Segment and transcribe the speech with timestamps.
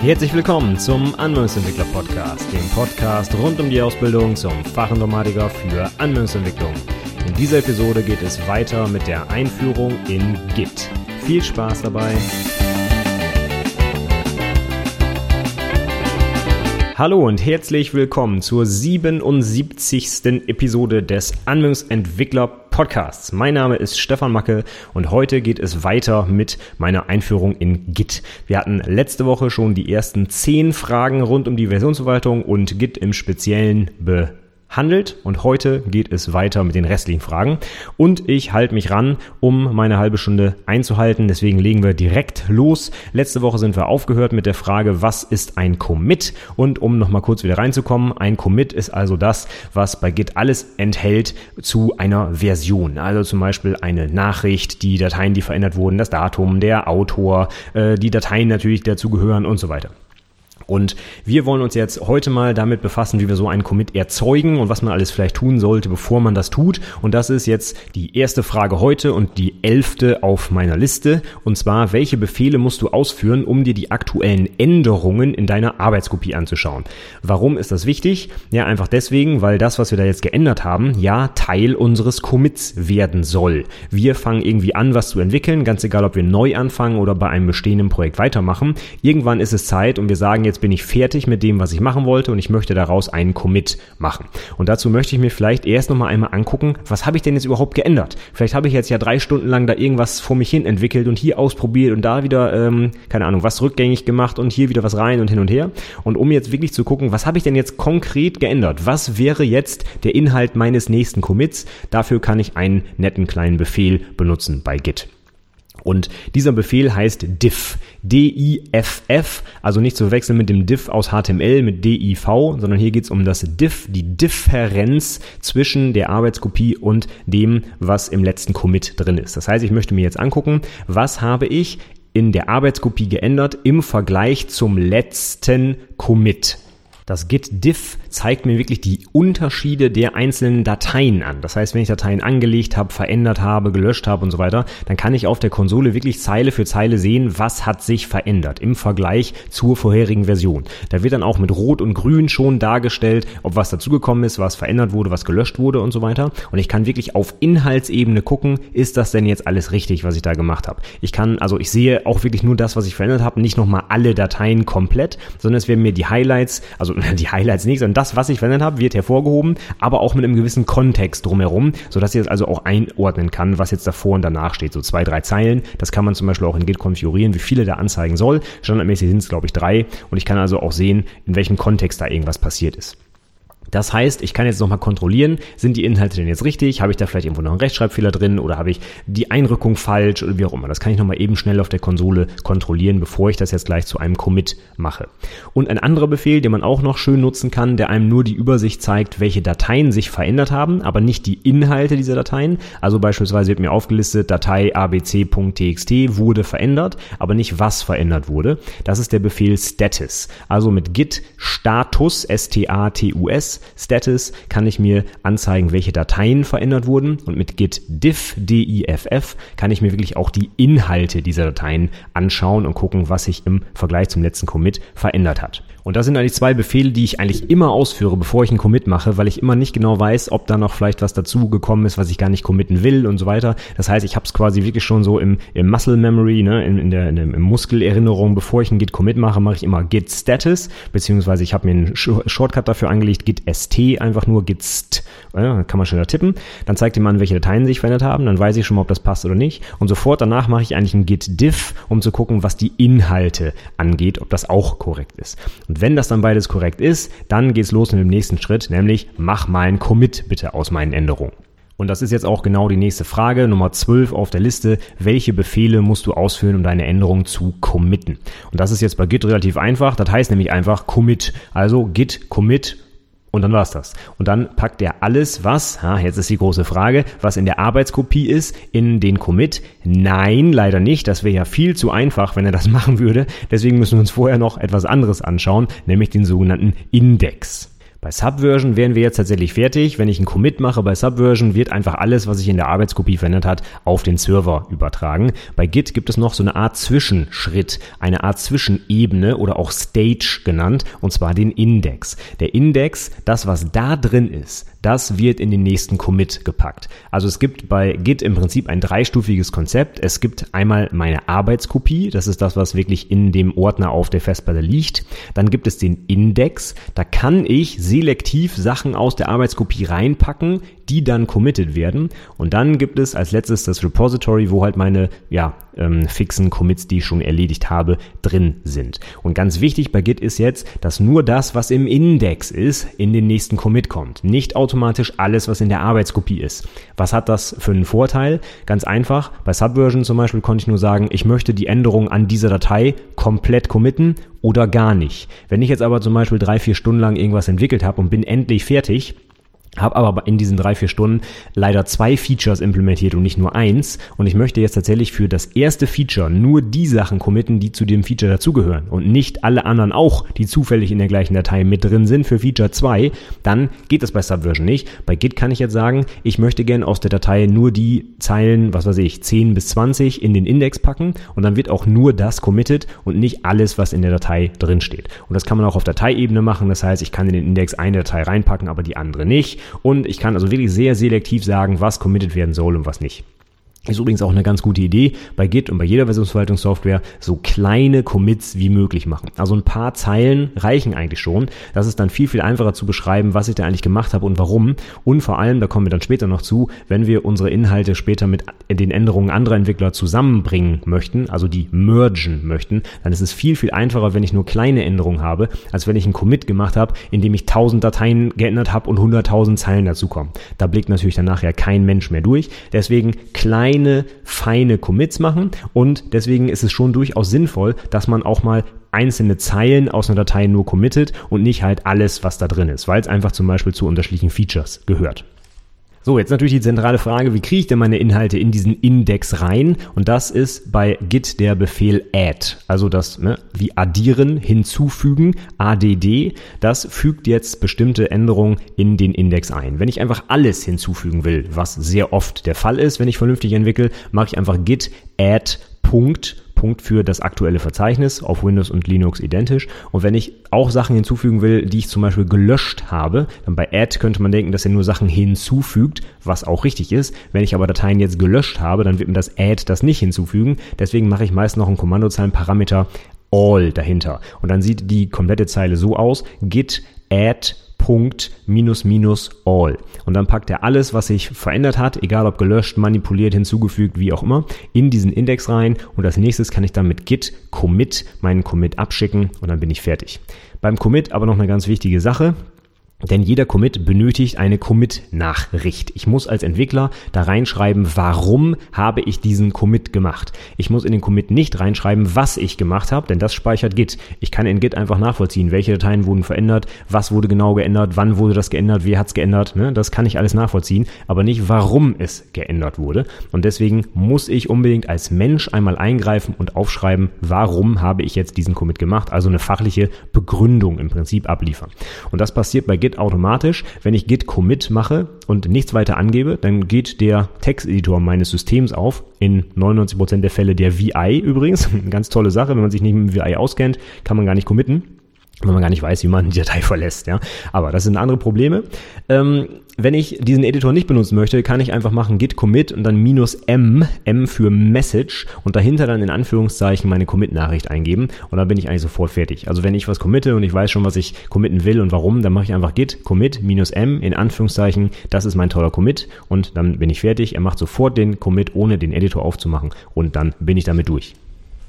[0.00, 6.72] Herzlich willkommen zum Anwendungsentwickler Podcast, dem Podcast rund um die Ausbildung zum Fachinformatiker für Anwendungsentwicklung.
[7.26, 10.88] In dieser Episode geht es weiter mit der Einführung in Git.
[11.26, 12.14] Viel Spaß dabei!
[16.98, 20.48] Hallo und herzlich willkommen zur 77.
[20.48, 23.30] Episode des Anwendungsentwickler Podcasts.
[23.30, 24.64] Mein Name ist Stefan Macke
[24.94, 28.24] und heute geht es weiter mit meiner Einführung in Git.
[28.48, 32.98] Wir hatten letzte Woche schon die ersten 10 Fragen rund um die Versionsverwaltung und Git
[32.98, 34.36] im Speziellen be
[34.68, 37.58] handelt und heute geht es weiter mit den restlichen Fragen
[37.96, 41.28] und ich halte mich ran, um meine halbe Stunde einzuhalten.
[41.28, 42.90] Deswegen legen wir direkt los.
[43.12, 46.34] Letzte Woche sind wir aufgehört mit der Frage, was ist ein Commit?
[46.56, 50.74] Und um nochmal kurz wieder reinzukommen, ein Commit ist also das, was bei Git alles
[50.76, 52.98] enthält zu einer Version.
[52.98, 57.96] Also zum Beispiel eine Nachricht, die Dateien, die verändert wurden, das Datum, der Autor, äh,
[57.96, 59.90] die Dateien natürlich, dazugehören und so weiter.
[60.68, 64.60] Und wir wollen uns jetzt heute mal damit befassen, wie wir so einen Commit erzeugen
[64.60, 66.82] und was man alles vielleicht tun sollte, bevor man das tut.
[67.00, 71.22] Und das ist jetzt die erste Frage heute und die elfte auf meiner Liste.
[71.42, 76.34] Und zwar, welche Befehle musst du ausführen, um dir die aktuellen Änderungen in deiner Arbeitskopie
[76.34, 76.84] anzuschauen?
[77.22, 78.28] Warum ist das wichtig?
[78.50, 82.74] Ja, einfach deswegen, weil das, was wir da jetzt geändert haben, ja Teil unseres Commits
[82.76, 83.64] werden soll.
[83.90, 87.30] Wir fangen irgendwie an, was zu entwickeln, ganz egal, ob wir neu anfangen oder bei
[87.30, 88.74] einem bestehenden Projekt weitermachen.
[89.00, 91.72] Irgendwann ist es Zeit und wir sagen jetzt, jetzt bin ich fertig mit dem, was
[91.72, 94.26] ich machen wollte und ich möchte daraus einen Commit machen.
[94.56, 97.44] Und dazu möchte ich mir vielleicht erst nochmal einmal angucken, was habe ich denn jetzt
[97.44, 98.16] überhaupt geändert?
[98.32, 101.16] Vielleicht habe ich jetzt ja drei Stunden lang da irgendwas vor mich hin entwickelt und
[101.16, 104.96] hier ausprobiert und da wieder, ähm, keine Ahnung, was rückgängig gemacht und hier wieder was
[104.96, 105.70] rein und hin und her.
[106.02, 108.84] Und um jetzt wirklich zu gucken, was habe ich denn jetzt konkret geändert?
[108.84, 111.66] Was wäre jetzt der Inhalt meines nächsten Commits?
[111.90, 115.08] Dafür kann ich einen netten kleinen Befehl benutzen bei Git.
[115.84, 117.78] Und dieser Befehl heißt diff.
[118.02, 123.04] D-I-F-F, also nicht zu verwechseln mit dem diff aus HTML mit D-I-V, sondern hier geht
[123.04, 128.94] es um das diff, die Differenz zwischen der Arbeitskopie und dem, was im letzten Commit
[128.96, 129.36] drin ist.
[129.36, 131.78] Das heißt, ich möchte mir jetzt angucken, was habe ich
[132.12, 136.58] in der Arbeitskopie geändert im Vergleich zum letzten Commit.
[137.06, 141.40] Das git diff zeigt mir wirklich die Unterschiede der einzelnen Dateien an.
[141.40, 144.96] Das heißt, wenn ich Dateien angelegt habe, verändert habe, gelöscht habe und so weiter, dann
[144.96, 148.74] kann ich auf der Konsole wirklich Zeile für Zeile sehen, was hat sich verändert im
[148.74, 150.64] Vergleich zur vorherigen Version.
[150.88, 154.54] Da wird dann auch mit Rot und Grün schon dargestellt, ob was dazugekommen ist, was
[154.54, 156.30] verändert wurde, was gelöscht wurde und so weiter.
[156.50, 160.22] Und ich kann wirklich auf Inhaltsebene gucken, ist das denn jetzt alles richtig, was ich
[160.22, 160.82] da gemacht habe.
[161.00, 163.84] Ich kann, also ich sehe auch wirklich nur das, was ich verändert habe, nicht nochmal
[163.88, 168.14] alle Dateien komplett, sondern es werden mir die Highlights, also die Highlights nicht, sondern das,
[168.14, 172.20] was ich verändert habe, wird hervorgehoben, aber auch mit einem gewissen Kontext drumherum, sodass ich
[172.20, 174.72] es also auch einordnen kann, was jetzt davor und danach steht.
[174.72, 175.62] So zwei, drei Zeilen.
[175.78, 178.40] Das kann man zum Beispiel auch in Git konfigurieren, wie viele da anzeigen soll.
[178.62, 179.86] Standardmäßig sind es, glaube ich, drei.
[180.12, 182.96] Und ich kann also auch sehen, in welchem Kontext da irgendwas passiert ist.
[183.70, 186.80] Das heißt, ich kann jetzt nochmal kontrollieren, sind die Inhalte denn jetzt richtig?
[186.80, 190.22] Habe ich da vielleicht irgendwo noch einen Rechtschreibfehler drin oder habe ich die Einrückung falsch
[190.22, 190.68] oder wie auch immer?
[190.68, 193.86] Das kann ich nochmal eben schnell auf der Konsole kontrollieren, bevor ich das jetzt gleich
[193.86, 195.08] zu einem Commit mache.
[195.52, 198.34] Und ein anderer Befehl, den man auch noch schön nutzen kann, der einem nur die
[198.34, 202.58] Übersicht zeigt, welche Dateien sich verändert haben, aber nicht die Inhalte dieser Dateien.
[202.80, 208.58] Also beispielsweise wird mir aufgelistet, Datei abc.txt wurde verändert, aber nicht was verändert wurde.
[208.84, 210.28] Das ist der Befehl status.
[210.48, 217.36] Also mit git status, S-T-A-T-U-S, Status kann ich mir anzeigen, welche Dateien verändert wurden und
[217.36, 222.74] mit git diff, D-I-F-F, kann ich mir wirklich auch die Inhalte dieser Dateien anschauen und
[222.74, 225.62] gucken, was sich im Vergleich zum letzten Commit verändert hat.
[225.88, 228.86] Und das sind eigentlich zwei Befehle, die ich eigentlich immer ausführe, bevor ich einen Commit
[228.86, 231.96] mache, weil ich immer nicht genau weiß, ob da noch vielleicht was dazu gekommen ist,
[231.96, 233.56] was ich gar nicht committen will und so weiter.
[233.78, 236.76] Das heißt, ich habe es quasi wirklich schon so im, im Muscle Memory, ne, in,
[236.76, 240.10] in der in, im Muskelerinnerung, bevor ich einen Git Commit mache, mache ich immer Git
[240.10, 245.04] Status, beziehungsweise ich habe mir einen Shortcut dafür angelegt, Git ST, einfach nur Git st.
[245.34, 246.34] Ja, kann man schneller tippen.
[246.66, 248.26] Dann zeigt ihm an, welche Dateien sich verändert haben.
[248.26, 249.62] Dann weiß ich schon mal, ob das passt oder nicht.
[249.78, 253.54] Und sofort danach mache ich eigentlich ein Git Diff, um zu gucken, was die Inhalte
[253.78, 255.38] angeht, ob das auch korrekt ist.
[255.66, 259.08] Und wenn das dann beides korrekt ist, dann geht's los mit dem nächsten Schritt, nämlich
[259.16, 261.32] mach mal ein Commit bitte aus meinen Änderungen.
[261.78, 264.78] Und das ist jetzt auch genau die nächste Frage, Nummer 12 auf der Liste.
[264.98, 268.18] Welche Befehle musst du ausführen, um deine Änderung zu committen?
[268.50, 269.94] Und das ist jetzt bei Git relativ einfach.
[269.94, 271.32] Das heißt nämlich einfach Commit.
[271.52, 272.78] Also Git Commit
[273.38, 273.94] und dann war's das.
[274.18, 277.60] Und dann packt er alles, was, ha, jetzt ist die große Frage, was in der
[277.60, 279.62] Arbeitskopie ist, in den Commit.
[279.84, 281.06] Nein, leider nicht.
[281.06, 283.26] Das wäre ja viel zu einfach, wenn er das machen würde.
[283.48, 287.77] Deswegen müssen wir uns vorher noch etwas anderes anschauen, nämlich den sogenannten Index.
[288.00, 289.98] Bei Subversion wären wir jetzt tatsächlich fertig.
[289.98, 293.16] Wenn ich einen Commit mache bei Subversion, wird einfach alles, was sich in der Arbeitskopie
[293.16, 295.32] verändert hat, auf den Server übertragen.
[295.56, 300.42] Bei Git gibt es noch so eine Art Zwischenschritt, eine Art Zwischenebene oder auch Stage
[300.44, 302.16] genannt, und zwar den Index.
[302.38, 306.88] Der Index, das was da drin ist, das wird in den nächsten Commit gepackt.
[307.10, 310.00] Also es gibt bei Git im Prinzip ein dreistufiges Konzept.
[310.00, 314.20] Es gibt einmal meine Arbeitskopie, das ist das, was wirklich in dem Ordner auf der
[314.20, 315.04] Festplatte liegt.
[315.34, 321.04] Dann gibt es den Index, da kann ich selektiv Sachen aus der Arbeitskopie reinpacken, die
[321.04, 322.08] dann committed werden.
[322.36, 326.86] Und dann gibt es als letztes das Repository, wo halt meine ja, ähm, fixen Commits,
[326.86, 329.00] die ich schon erledigt habe, drin sind.
[329.22, 333.12] Und ganz wichtig bei Git ist jetzt, dass nur das, was im Index ist, in
[333.12, 334.24] den nächsten Commit kommt.
[334.24, 334.56] Nicht
[335.18, 336.68] alles, was in der Arbeitskopie ist.
[336.96, 338.40] Was hat das für einen Vorteil?
[338.66, 339.30] Ganz einfach.
[339.44, 342.94] Bei Subversion zum Beispiel konnte ich nur sagen, ich möchte die Änderung an dieser Datei
[343.16, 345.28] komplett committen oder gar nicht.
[345.48, 348.22] Wenn ich jetzt aber zum Beispiel drei, vier Stunden lang irgendwas entwickelt habe und bin
[348.22, 349.14] endlich fertig,
[349.80, 351.20] habe aber in diesen drei, vier Stunden
[351.54, 353.98] leider zwei Features implementiert und nicht nur eins.
[354.16, 357.84] Und ich möchte jetzt tatsächlich für das erste Feature nur die Sachen committen, die zu
[357.84, 361.84] dem Feature dazugehören und nicht alle anderen auch, die zufällig in der gleichen Datei mit
[361.84, 363.12] drin sind für Feature 2.
[363.42, 364.88] Dann geht das bei Subversion nicht.
[365.06, 368.74] Bei Git kann ich jetzt sagen, ich möchte gern aus der Datei nur die Zeilen,
[368.74, 372.12] was weiß ich, 10 bis 20 in den Index packen und dann wird auch nur
[372.12, 375.08] das committed und nicht alles, was in der Datei drin steht.
[375.28, 376.68] Und das kann man auch auf Dateiebene machen.
[376.68, 380.06] Das heißt, ich kann in den Index eine Datei reinpacken, aber die andere nicht und
[380.06, 383.24] ich kann also wirklich sehr selektiv sagen, was committed werden soll und was nicht.
[383.88, 388.02] Ist übrigens auch eine ganz gute Idee bei Git und bei jeder Versionsverwaltungssoftware so kleine
[388.02, 389.30] Commits wie möglich machen.
[389.36, 391.46] Also ein paar Zeilen reichen eigentlich schon.
[391.72, 394.38] Das ist dann viel, viel einfacher zu beschreiben, was ich da eigentlich gemacht habe und
[394.38, 394.76] warum.
[395.04, 398.26] Und vor allem, da kommen wir dann später noch zu, wenn wir unsere Inhalte später
[398.26, 403.56] mit den Änderungen anderer Entwickler zusammenbringen möchten, also die mergen möchten, dann ist es viel,
[403.56, 406.94] viel einfacher, wenn ich nur kleine Änderungen habe, als wenn ich einen Commit gemacht habe,
[407.10, 410.32] in dem ich 1000 Dateien geändert habe und 100.000 Zeilen dazukommen.
[410.58, 412.50] Da blickt natürlich dann nachher kein Mensch mehr durch.
[412.72, 418.22] Deswegen kleine kleine, feine Commits machen und deswegen ist es schon durchaus sinnvoll, dass man
[418.22, 422.48] auch mal einzelne Zeilen aus einer Datei nur committet und nicht halt alles, was da
[422.48, 425.24] drin ist, weil es einfach zum Beispiel zu unterschiedlichen Features gehört.
[426.08, 429.42] So, jetzt natürlich die zentrale Frage, wie kriege ich denn meine Inhalte in diesen Index
[429.42, 429.76] rein?
[429.94, 436.32] Und das ist bei Git der Befehl add, also das ne, wie addieren, hinzufügen, add,
[436.60, 439.80] das fügt jetzt bestimmte Änderungen in den Index ein.
[439.80, 443.52] Wenn ich einfach alles hinzufügen will, was sehr oft der Fall ist, wenn ich vernünftig
[443.52, 444.90] entwickle, mache ich einfach git
[445.20, 445.58] add
[446.58, 449.68] Punkt für das aktuelle Verzeichnis, auf Windows und Linux identisch.
[449.92, 453.68] Und wenn ich auch Sachen hinzufügen will, die ich zum Beispiel gelöscht habe, dann bei
[453.72, 457.14] add könnte man denken, dass er nur Sachen hinzufügt, was auch richtig ist.
[457.30, 460.56] Wenn ich aber Dateien jetzt gelöscht habe, dann wird mir das add das nicht hinzufügen.
[460.80, 462.88] Deswegen mache ich meist noch einen Kommandozeilenparameter
[463.30, 464.20] all dahinter.
[464.42, 469.78] Und dann sieht die komplette Zeile so aus, git add Punkt minus minus all.
[470.04, 474.12] Und dann packt er alles, was sich verändert hat, egal ob gelöscht, manipuliert, hinzugefügt, wie
[474.12, 475.76] auch immer, in diesen Index rein.
[475.96, 479.70] Und als nächstes kann ich dann mit git commit meinen Commit abschicken und dann bin
[479.70, 480.20] ich fertig.
[480.60, 482.34] Beim Commit aber noch eine ganz wichtige Sache.
[483.04, 485.92] Denn jeder Commit benötigt eine Commit-Nachricht.
[485.94, 490.32] Ich muss als Entwickler da reinschreiben, warum habe ich diesen Commit gemacht.
[490.56, 493.98] Ich muss in den Commit nicht reinschreiben, was ich gemacht habe, denn das speichert Git.
[494.18, 498.18] Ich kann in Git einfach nachvollziehen, welche Dateien wurden verändert, was wurde genau geändert, wann
[498.18, 499.54] wurde das geändert, wer hat es geändert.
[499.54, 499.72] Ne?
[499.72, 503.06] Das kann ich alles nachvollziehen, aber nicht, warum es geändert wurde.
[503.30, 508.36] Und deswegen muss ich unbedingt als Mensch einmal eingreifen und aufschreiben, warum habe ich jetzt
[508.36, 509.12] diesen Commit gemacht.
[509.12, 511.70] Also eine fachliche Begründung im Prinzip abliefern.
[512.10, 513.64] Und das passiert bei Git Git automatisch.
[513.82, 518.72] Wenn ich Git Commit mache und nichts weiter angebe, dann geht der Texteditor meines Systems
[518.72, 519.04] auf.
[519.18, 521.68] In 99% der Fälle der VI übrigens.
[521.90, 522.54] Ganz tolle Sache.
[522.54, 524.97] Wenn man sich nicht mit VI auskennt, kann man gar nicht committen
[525.42, 527.06] wenn man gar nicht weiß, wie man die Datei verlässt.
[527.06, 527.20] Ja?
[527.52, 528.64] Aber das sind andere Probleme.
[529.08, 529.48] Ähm,
[529.80, 532.96] wenn ich diesen Editor nicht benutzen möchte, kann ich einfach machen git commit und dann
[532.96, 538.48] minus m, m für Message und dahinter dann in Anführungszeichen meine Commit-Nachricht eingeben und dann
[538.48, 539.46] bin ich eigentlich sofort fertig.
[539.46, 542.22] Also wenn ich was committe und ich weiß schon, was ich committen will und warum,
[542.22, 546.08] dann mache ich einfach git commit minus m in Anführungszeichen, das ist mein toller Commit
[546.28, 547.36] und dann bin ich fertig.
[547.36, 551.14] Er macht sofort den Commit, ohne den Editor aufzumachen und dann bin ich damit durch.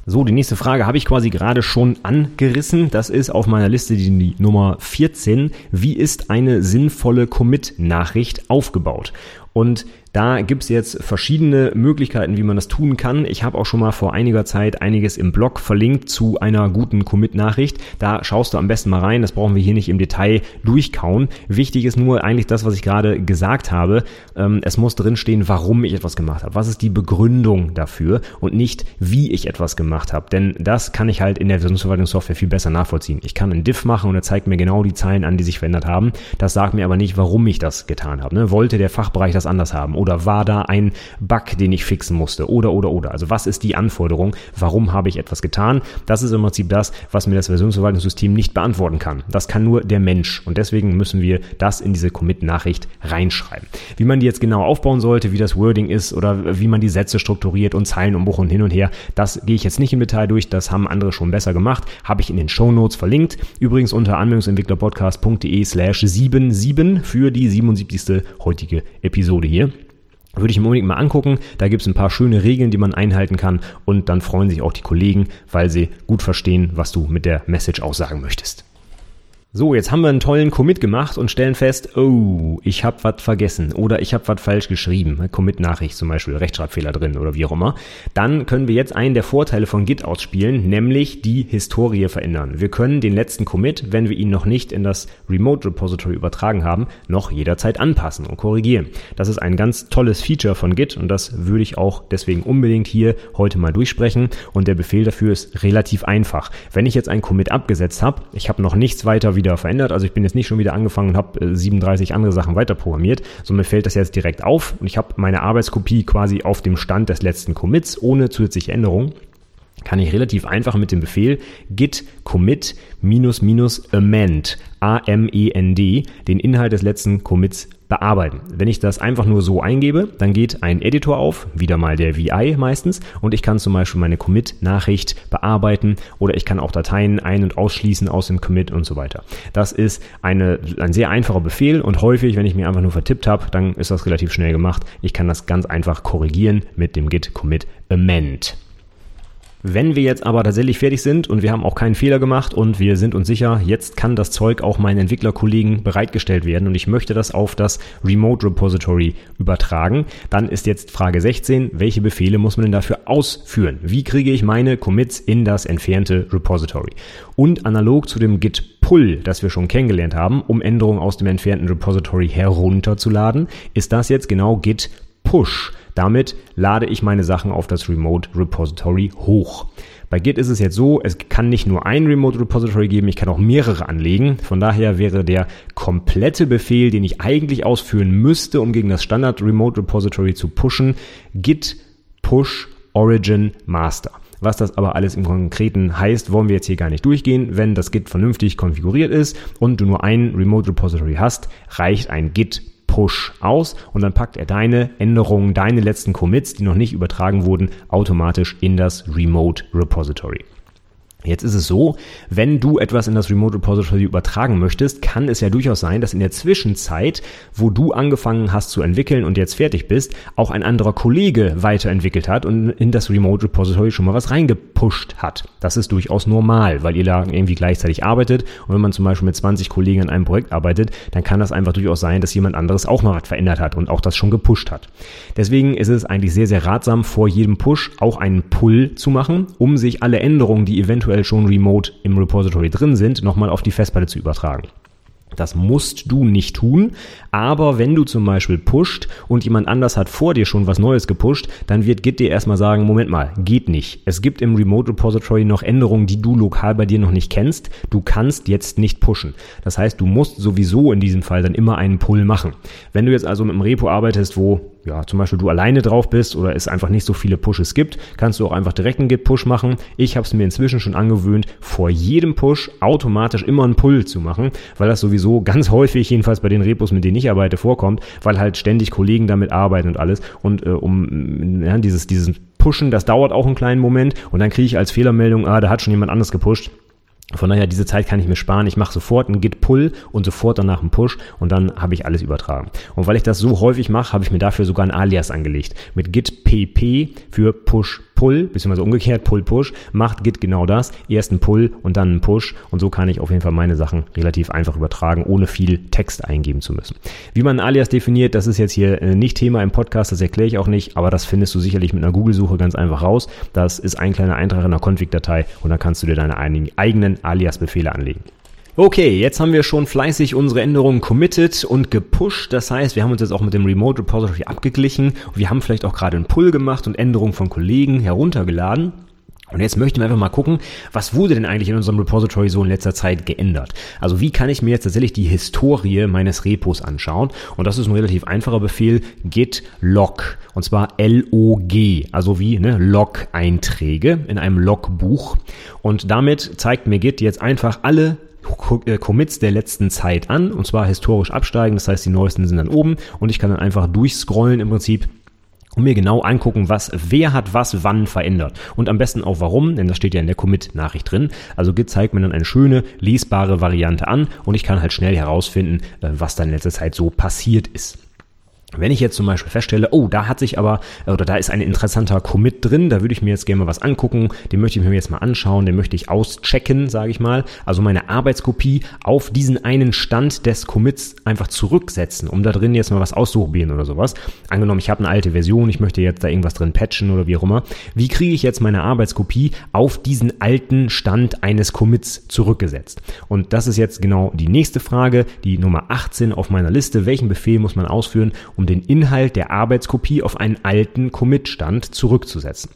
[0.10, 2.90] So, die nächste Frage habe ich quasi gerade schon angerissen.
[2.90, 5.52] Das ist auf meiner Liste die Nummer 14.
[5.72, 9.14] Wie ist eine sinnvolle Commit-Nachricht aufgebaut?
[9.54, 13.26] Und da gibt's jetzt verschiedene Möglichkeiten, wie man das tun kann.
[13.26, 17.06] Ich habe auch schon mal vor einiger Zeit einiges im Blog verlinkt zu einer guten
[17.06, 17.78] Commit-Nachricht.
[18.00, 19.22] Da schaust du am besten mal rein.
[19.22, 21.30] Das brauchen wir hier nicht im Detail durchkauen.
[21.48, 24.04] Wichtig ist nur eigentlich das, was ich gerade gesagt habe.
[24.36, 26.56] Ähm, es muss drinstehen, warum ich etwas gemacht habe.
[26.56, 30.30] Was ist die Begründung dafür und nicht, wie ich etwas gemacht habe.
[30.30, 33.20] Denn das kann ich halt in der Versionsverwaltungssoftware viel besser nachvollziehen.
[33.24, 35.60] Ich kann einen Diff machen und er zeigt mir genau die Zeilen an, die sich
[35.60, 36.12] verändert haben.
[36.38, 38.36] Das sagt mir aber nicht, warum ich das getan habe.
[38.36, 38.52] Ne?
[38.52, 39.96] Wollte der Fachbereich das anders haben?
[40.00, 43.12] Oder war da ein Bug, den ich fixen musste oder oder oder.
[43.12, 44.36] Also was ist die Anforderung?
[44.58, 45.82] Warum habe ich etwas getan?
[46.06, 49.24] Das ist im Prinzip das, was mir das Versionsverwaltungssystem nicht beantworten kann.
[49.30, 53.68] Das kann nur der Mensch und deswegen müssen wir das in diese Commit-Nachricht reinschreiben.
[53.98, 56.90] Wie man die jetzt genau aufbauen sollte, wie das Wording ist oder wie man die
[56.90, 60.00] Sätze strukturiert und Zeilen umbuchen und hin und her, das gehe ich jetzt nicht im
[60.00, 60.50] Detail durch.
[60.50, 61.84] Das haben andere schon besser gemacht.
[62.04, 63.38] Habe ich in den Show Notes verlinkt.
[63.60, 68.24] Übrigens unter anwendungsentwicklerpodcast.de slash 77 für die 77.
[68.44, 69.72] heutige Episode hier.
[70.40, 71.40] Würde ich mir unbedingt mal angucken.
[71.58, 74.62] Da gibt es ein paar schöne Regeln, die man einhalten kann und dann freuen sich
[74.62, 78.69] auch die Kollegen, weil sie gut verstehen, was du mit der Message aussagen möchtest.
[79.52, 83.20] So, jetzt haben wir einen tollen Commit gemacht und stellen fest, oh, ich habe was
[83.20, 85.28] vergessen oder ich habe was falsch geschrieben.
[85.32, 87.74] Commit-Nachricht zum Beispiel, Rechtschreibfehler drin oder wie auch immer.
[88.14, 92.62] Dann können wir jetzt einen der Vorteile von Git ausspielen, nämlich die Historie verändern.
[92.62, 96.64] Wir können den letzten Commit, wenn wir ihn noch nicht in das Remote Repository übertragen
[96.64, 98.90] haben, noch jederzeit anpassen und korrigieren.
[99.16, 102.86] Das ist ein ganz tolles Feature von Git und das würde ich auch deswegen unbedingt
[102.86, 104.30] hier heute mal durchsprechen.
[104.54, 106.52] Und der Befehl dafür ist relativ einfach.
[106.72, 109.92] Wenn ich jetzt einen Commit abgesetzt habe, ich habe noch nichts weiter wieder verändert.
[109.92, 112.76] Also ich bin jetzt nicht schon wieder angefangen und habe 37 äh, andere Sachen weiter
[112.76, 113.22] programmiert.
[113.44, 116.78] So mir fällt das jetzt direkt auf und ich habe meine Arbeitskopie quasi auf dem
[116.78, 119.14] Stand des letzten Commits ohne zusätzliche Änderungen
[119.84, 126.74] kann ich relativ einfach mit dem Befehl git commit minus minus amend, A-M-E-N-D, den Inhalt
[126.74, 128.42] des letzten Commits bearbeiten.
[128.54, 132.16] Wenn ich das einfach nur so eingebe, dann geht ein Editor auf, wieder mal der
[132.16, 137.20] VI meistens, und ich kann zum Beispiel meine Commit-Nachricht bearbeiten oder ich kann auch Dateien
[137.20, 139.24] ein- und ausschließen aus dem Commit und so weiter.
[139.54, 143.26] Das ist eine, ein sehr einfacher Befehl und häufig, wenn ich mir einfach nur vertippt
[143.26, 144.84] habe, dann ist das relativ schnell gemacht.
[145.02, 148.56] Ich kann das ganz einfach korrigieren mit dem git commit amend.
[149.62, 152.80] Wenn wir jetzt aber tatsächlich fertig sind und wir haben auch keinen Fehler gemacht und
[152.80, 156.88] wir sind uns sicher, jetzt kann das Zeug auch meinen Entwicklerkollegen bereitgestellt werden und ich
[156.88, 162.56] möchte das auf das Remote Repository übertragen, dann ist jetzt Frage 16, welche Befehle muss
[162.56, 163.80] man denn dafür ausführen?
[163.82, 166.92] Wie kriege ich meine Commits in das entfernte Repository?
[167.36, 171.28] Und analog zu dem Git Pull, das wir schon kennengelernt haben, um Änderungen aus dem
[171.28, 174.90] entfernten Repository herunterzuladen, ist das jetzt genau Git
[175.26, 175.74] Push.
[176.00, 179.68] Damit lade ich meine Sachen auf das Remote Repository hoch.
[180.10, 183.18] Bei Git ist es jetzt so, es kann nicht nur ein Remote Repository geben, ich
[183.18, 184.38] kann auch mehrere anlegen.
[184.38, 189.42] Von daher wäre der komplette Befehl, den ich eigentlich ausführen müsste, um gegen das Standard
[189.42, 190.96] Remote Repository zu pushen,
[191.36, 191.76] git
[192.22, 194.12] push origin master.
[194.40, 197.58] Was das aber alles im Konkreten heißt, wollen wir jetzt hier gar nicht durchgehen.
[197.58, 202.34] Wenn das Git vernünftig konfiguriert ist und du nur ein Remote Repository hast, reicht ein
[202.34, 206.92] Git Push aus und dann packt er deine Änderungen, deine letzten Commits, die noch nicht
[206.92, 210.44] übertragen wurden, automatisch in das Remote Repository.
[211.26, 211.98] Jetzt ist es so,
[212.30, 216.14] wenn du etwas in das Remote Repository übertragen möchtest, kann es ja durchaus sein, dass
[216.14, 217.22] in der Zwischenzeit,
[217.54, 222.30] wo du angefangen hast zu entwickeln und jetzt fertig bist, auch ein anderer Kollege weiterentwickelt
[222.30, 225.44] hat und in das Remote Repository schon mal was reingepusht hat.
[225.60, 229.26] Das ist durchaus normal, weil ihr da irgendwie gleichzeitig arbeitet und wenn man zum Beispiel
[229.26, 232.56] mit 20 Kollegen an einem Projekt arbeitet, dann kann das einfach durchaus sein, dass jemand
[232.56, 234.88] anderes auch mal was verändert hat und auch das schon gepusht hat.
[235.36, 239.48] Deswegen ist es eigentlich sehr, sehr ratsam, vor jedem Push auch einen Pull zu machen,
[239.58, 243.64] um sich alle Änderungen, die eventuell eventuell schon remote im Repository drin sind, nochmal auf
[243.64, 244.68] die Festplatte zu übertragen.
[245.36, 246.94] Das musst du nicht tun,
[247.32, 251.06] aber wenn du zum Beispiel pusht und jemand anders hat vor dir schon was Neues
[251.06, 254.02] gepusht, dann wird Git dir erstmal sagen, Moment mal, geht nicht.
[254.06, 257.70] Es gibt im Remote Repository noch Änderungen, die du lokal bei dir noch nicht kennst.
[257.92, 259.36] Du kannst jetzt nicht pushen.
[259.64, 262.54] Das heißt, du musst sowieso in diesem Fall dann immer einen Pull machen.
[262.92, 266.10] Wenn du jetzt also mit einem Repo arbeitest, wo ja, zum Beispiel du alleine drauf
[266.10, 269.08] bist oder es einfach nicht so viele Pushes gibt, kannst du auch einfach direkt einen
[269.08, 269.76] Git-Push machen.
[269.98, 274.20] Ich habe es mir inzwischen schon angewöhnt, vor jedem Push automatisch immer einen Pull zu
[274.20, 278.02] machen, weil das sowieso ganz häufig, jedenfalls bei den Repos, mit denen ich arbeite, vorkommt,
[278.24, 280.22] weil halt ständig Kollegen damit arbeiten und alles.
[280.42, 284.50] Und äh, um ja, dieses, dieses Pushen, das dauert auch einen kleinen Moment und dann
[284.50, 286.72] kriege ich als Fehlermeldung, ah, da hat schon jemand anders gepusht.
[287.36, 288.66] Von daher, diese Zeit kann ich mir sparen.
[288.66, 292.22] Ich mache sofort einen Git-Pull und sofort danach einen Push und dann habe ich alles
[292.22, 292.72] übertragen.
[292.96, 295.76] Und weil ich das so häufig mache, habe ich mir dafür sogar ein Alias angelegt
[295.94, 300.92] mit Git pp für Push Pull, beziehungsweise umgekehrt Pull-Push, macht Git genau das.
[301.08, 303.78] Erst ein Pull und dann ein Push und so kann ich auf jeden Fall meine
[303.78, 306.98] Sachen relativ einfach übertragen, ohne viel Text eingeben zu müssen.
[307.34, 310.20] Wie man ein Alias definiert, das ist jetzt hier äh, nicht Thema im Podcast, das
[310.20, 313.30] erkläre ich auch nicht, aber das findest du sicherlich mit einer Google-Suche ganz einfach raus.
[313.54, 317.24] Das ist ein kleiner Eintrag in der Config-Datei und dann kannst du dir deine eigenen
[317.24, 318.20] Alias-Befehle anlegen.
[318.76, 322.54] Okay, jetzt haben wir schon fleißig unsere Änderungen committed und gepusht.
[322.54, 325.14] Das heißt, wir haben uns jetzt auch mit dem Remote Repository abgeglichen.
[325.36, 328.94] Wir haben vielleicht auch gerade einen Pull gemacht und Änderungen von Kollegen heruntergeladen.
[329.52, 330.60] Und jetzt möchten wir einfach mal gucken,
[330.92, 333.74] was wurde denn eigentlich in unserem Repository so in letzter Zeit geändert?
[334.00, 337.32] Also wie kann ich mir jetzt tatsächlich die Historie meines Repos anschauen?
[337.58, 340.38] Und das ist ein relativ einfacher Befehl, git log.
[340.54, 345.36] Und zwar L-O-G, also wie ne, Log-Einträge in einem Logbuch.
[345.82, 348.18] Und damit zeigt mir Git jetzt einfach alle
[349.00, 352.68] Commits der letzten Zeit an, und zwar historisch absteigen, das heißt, die neuesten sind dann
[352.68, 355.08] oben und ich kann dann einfach durchscrollen im Prinzip
[355.76, 358.60] und mir genau angucken, was, wer hat was wann verändert.
[358.76, 361.30] Und am besten auch warum, denn das steht ja in der Commit-Nachricht drin.
[361.56, 365.82] Also zeigt mir dann eine schöne, lesbare Variante an und ich kann halt schnell herausfinden,
[366.02, 367.98] äh, was da in letzter Zeit so passiert ist.
[368.78, 371.62] Wenn ich jetzt zum Beispiel feststelle, oh, da hat sich aber, oder da ist ein
[371.62, 374.86] interessanter Commit drin, da würde ich mir jetzt gerne mal was angucken, den möchte ich
[374.86, 379.32] mir jetzt mal anschauen, den möchte ich auschecken, sage ich mal, also meine Arbeitskopie auf
[379.32, 383.86] diesen einen Stand des Commits einfach zurücksetzen, um da drin jetzt mal was auszuprobieren oder
[383.86, 384.14] sowas.
[384.50, 387.38] Angenommen, ich habe eine alte Version, ich möchte jetzt da irgendwas drin patchen oder wie
[387.38, 387.64] auch immer.
[387.96, 393.02] Wie kriege ich jetzt meine Arbeitskopie auf diesen alten Stand eines Commits zurückgesetzt?
[393.28, 397.08] Und das ist jetzt genau die nächste Frage, die Nummer 18 auf meiner Liste.
[397.08, 402.72] Welchen Befehl muss man ausführen, um den Inhalt der Arbeitskopie auf einen alten Commit-Stand zurückzusetzen.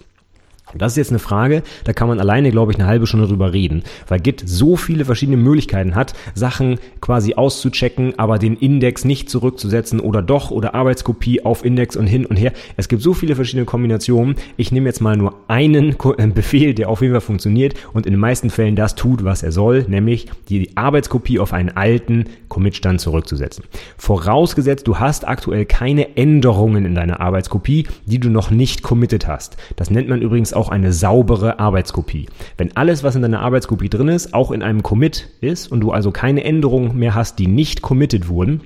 [0.74, 3.27] Und das ist jetzt eine Frage, da kann man alleine, glaube ich, eine halbe Stunde
[3.27, 9.06] drüber reden, weil Git so viele verschiedene Möglichkeiten hat, Sachen quasi auszuchecken, aber den Index
[9.06, 12.53] nicht zurückzusetzen oder doch oder Arbeitskopie auf Index und hin und her.
[12.77, 14.36] Es gibt so viele verschiedene Kombinationen.
[14.58, 18.13] Ich nehme jetzt mal nur einen äh, Befehl, der auf jeden Fall funktioniert und in
[18.13, 23.01] den meisten Fällen das tut, was er soll, nämlich die Arbeitskopie auf einen alten Commitstand
[23.01, 23.63] zurückzusetzen.
[23.98, 29.58] Vorausgesetzt, du hast aktuell keine Änderungen in deiner Arbeitskopie, die du noch nicht committed hast.
[29.75, 32.27] Das nennt man übrigens auch auch eine saubere Arbeitskopie.
[32.55, 35.91] Wenn alles, was in deiner Arbeitskopie drin ist, auch in einem Commit ist und du
[35.91, 38.62] also keine Änderungen mehr hast, die nicht committed wurden,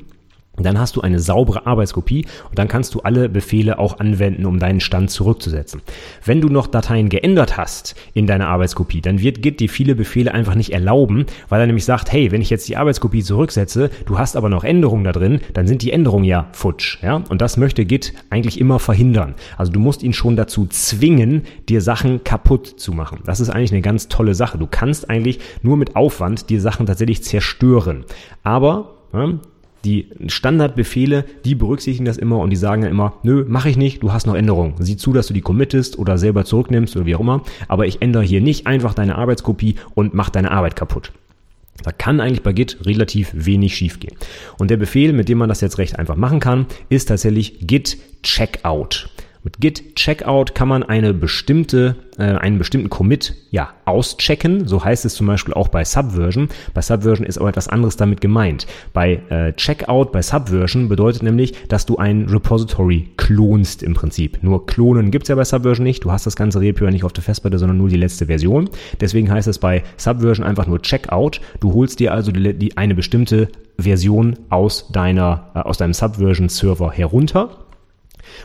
[0.65, 4.59] dann hast du eine saubere Arbeitskopie und dann kannst du alle Befehle auch anwenden, um
[4.59, 5.81] deinen Stand zurückzusetzen.
[6.25, 10.33] Wenn du noch Dateien geändert hast in deiner Arbeitskopie, dann wird Git dir viele Befehle
[10.33, 14.17] einfach nicht erlauben, weil er nämlich sagt, hey, wenn ich jetzt die Arbeitskopie zurücksetze, du
[14.17, 17.23] hast aber noch Änderungen da drin, dann sind die Änderungen ja futsch, ja?
[17.29, 19.35] Und das möchte Git eigentlich immer verhindern.
[19.57, 23.19] Also du musst ihn schon dazu zwingen, dir Sachen kaputt zu machen.
[23.25, 24.57] Das ist eigentlich eine ganz tolle Sache.
[24.57, 28.05] Du kannst eigentlich nur mit Aufwand dir Sachen tatsächlich zerstören.
[28.43, 29.34] Aber ja,
[29.88, 34.04] die Standardbefehle, die berücksichtigen das immer und die sagen dann immer, nö, mache ich nicht,
[34.04, 34.73] du hast noch Änderungen.
[34.80, 38.02] Sieh zu, dass du die committest oder selber zurücknimmst oder wie auch immer, aber ich
[38.02, 41.13] ändere hier nicht einfach deine Arbeitskopie und mach deine Arbeit kaputt.
[41.84, 44.17] Da kann eigentlich bei Git relativ wenig schiefgehen.
[44.58, 47.97] Und der Befehl, mit dem man das jetzt recht einfach machen kann, ist tatsächlich git
[48.23, 49.10] checkout.
[49.47, 54.67] Mit Git Checkout kann man eine bestimmte, äh, einen bestimmten Commit ja auschecken.
[54.67, 56.49] So heißt es zum Beispiel auch bei Subversion.
[56.73, 58.67] Bei Subversion ist aber etwas anderes damit gemeint.
[58.91, 64.39] Bei äh, Checkout bei Subversion bedeutet nämlich, dass du ein Repository klonst im Prinzip.
[64.41, 66.03] Nur klonen gibt's ja bei Subversion nicht.
[66.03, 68.69] Du hast das ganze Repo ja nicht auf der Festplatte, sondern nur die letzte Version.
[68.99, 71.39] Deswegen heißt es bei Subversion einfach nur Checkout.
[71.62, 76.49] Du holst dir also die, die eine bestimmte Version aus deiner, äh, aus deinem Subversion
[76.49, 77.66] Server herunter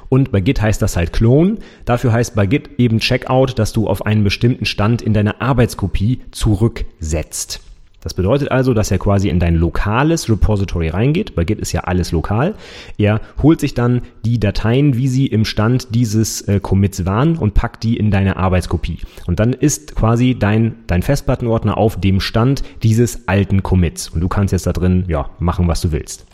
[0.08, 1.56] und bei Git heißt das halt Clone.
[1.84, 6.20] Dafür heißt bei Git eben Checkout, dass du auf einen bestimmten Stand in deiner Arbeitskopie
[6.30, 7.60] zurücksetzt.
[8.02, 11.36] Das bedeutet also, dass er quasi in dein lokales Repository reingeht.
[11.36, 12.56] Bei Git ist ja alles lokal.
[12.98, 17.54] Er holt sich dann die Dateien, wie sie im Stand dieses äh, Commits waren und
[17.54, 18.98] packt die in deine Arbeitskopie.
[19.26, 24.08] Und dann ist quasi dein, dein Festplattenordner auf dem Stand dieses alten Commits.
[24.08, 26.26] Und du kannst jetzt da drin, ja, machen, was du willst.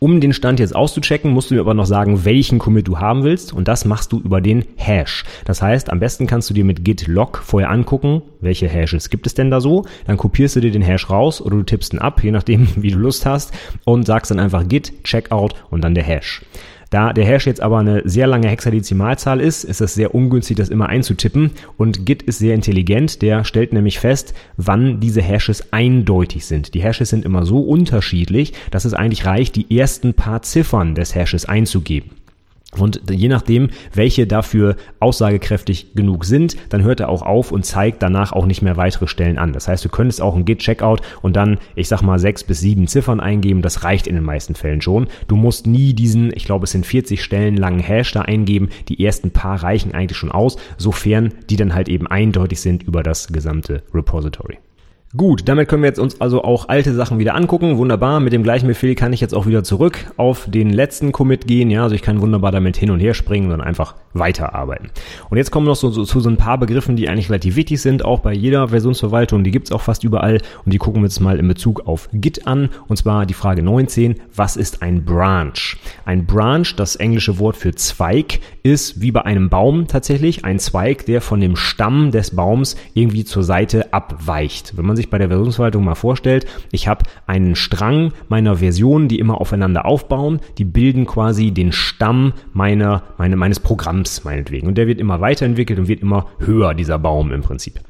[0.00, 3.24] Um den Stand jetzt auszuchecken, musst du mir aber noch sagen, welchen Commit du haben
[3.24, 5.24] willst und das machst du über den Hash.
[5.44, 9.26] Das heißt, am besten kannst du dir mit git log vorher angucken, welche Hashes gibt
[9.26, 11.98] es denn da so, dann kopierst du dir den Hash raus oder du tippst ihn
[11.98, 13.52] ab, je nachdem, wie du Lust hast
[13.84, 16.42] und sagst dann einfach git checkout und dann der Hash.
[16.90, 20.70] Da der Hash jetzt aber eine sehr lange Hexadezimalzahl ist, ist es sehr ungünstig, das
[20.70, 21.50] immer einzutippen.
[21.76, 23.20] Und Git ist sehr intelligent.
[23.20, 26.74] Der stellt nämlich fest, wann diese Hashes eindeutig sind.
[26.74, 31.14] Die Hashes sind immer so unterschiedlich, dass es eigentlich reicht, die ersten paar Ziffern des
[31.14, 32.10] Hashes einzugeben.
[32.76, 38.02] Und je nachdem, welche dafür aussagekräftig genug sind, dann hört er auch auf und zeigt
[38.02, 39.54] danach auch nicht mehr weitere Stellen an.
[39.54, 42.86] Das heißt, du könntest auch ein Git-Checkout und dann, ich sag mal, sechs bis sieben
[42.86, 43.62] Ziffern eingeben.
[43.62, 45.06] Das reicht in den meisten Fällen schon.
[45.28, 48.68] Du musst nie diesen, ich glaube, es sind 40 Stellen langen Hash da eingeben.
[48.88, 53.02] Die ersten paar reichen eigentlich schon aus, sofern die dann halt eben eindeutig sind über
[53.02, 54.58] das gesamte Repository.
[55.16, 57.78] Gut, damit können wir jetzt uns also auch alte Sachen wieder angucken.
[57.78, 58.20] Wunderbar.
[58.20, 61.70] Mit dem gleichen Befehl kann ich jetzt auch wieder zurück auf den letzten Commit gehen.
[61.70, 64.90] Ja, also ich kann wunderbar damit hin und her springen und einfach weiterarbeiten.
[65.30, 67.80] Und jetzt kommen noch so, so, zu so ein paar Begriffen, die eigentlich relativ wichtig
[67.80, 69.44] sind, auch bei jeder Versionsverwaltung.
[69.44, 72.46] Die gibt's auch fast überall und die gucken wir jetzt mal in Bezug auf Git
[72.46, 72.68] an.
[72.88, 74.16] Und zwar die Frage 19.
[74.36, 75.76] Was ist ein Branch?
[76.04, 81.06] Ein Branch, das englische Wort für Zweig, ist wie bei einem Baum tatsächlich ein Zweig,
[81.06, 84.76] der von dem Stamm des Baums irgendwie zur Seite abweicht.
[84.76, 89.18] Wenn man sich bei der Versionsverwaltung mal vorstellt, ich habe einen Strang meiner Versionen, die
[89.18, 94.68] immer aufeinander aufbauen, die bilden quasi den Stamm meiner, meine, meines Programms meinetwegen.
[94.68, 97.80] Und der wird immer weiterentwickelt und wird immer höher, dieser Baum im Prinzip.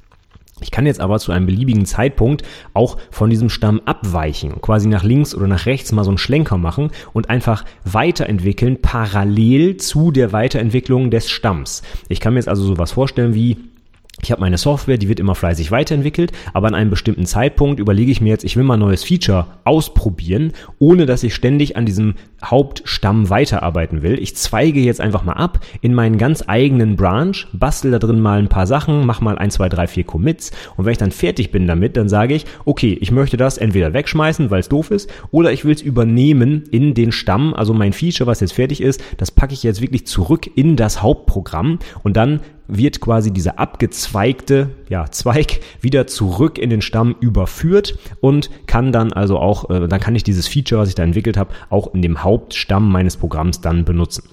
[0.60, 2.42] Ich kann jetzt aber zu einem beliebigen Zeitpunkt
[2.74, 6.58] auch von diesem Stamm abweichen, quasi nach links oder nach rechts mal so einen Schlenker
[6.58, 11.82] machen und einfach weiterentwickeln parallel zu der Weiterentwicklung des Stamms.
[12.08, 13.56] Ich kann mir jetzt also sowas vorstellen wie
[14.22, 18.11] ich habe meine Software, die wird immer fleißig weiterentwickelt, aber an einem bestimmten Zeitpunkt überlege
[18.11, 21.87] ich mir jetzt, ich will mal ein neues Feature ausprobieren, ohne dass ich ständig an
[21.87, 24.18] diesem Hauptstamm weiterarbeiten will.
[24.18, 28.38] Ich zweige jetzt einfach mal ab in meinen ganz eigenen Branch, bastel da drin mal
[28.38, 31.50] ein paar Sachen, mach mal ein, zwei, drei, vier Commits und wenn ich dann fertig
[31.50, 35.11] bin damit, dann sage ich, okay, ich möchte das entweder wegschmeißen, weil es doof ist,
[35.31, 39.02] oder ich will es übernehmen in den Stamm, also mein Feature, was jetzt fertig ist,
[39.16, 44.70] das packe ich jetzt wirklich zurück in das Hauptprogramm und dann wird quasi dieser abgezweigte
[44.88, 50.00] ja, Zweig wieder zurück in den Stamm überführt und kann dann also auch, äh, dann
[50.00, 53.61] kann ich dieses Feature, was ich da entwickelt habe, auch in dem Hauptstamm meines Programms
[53.61, 54.24] dann benutzen.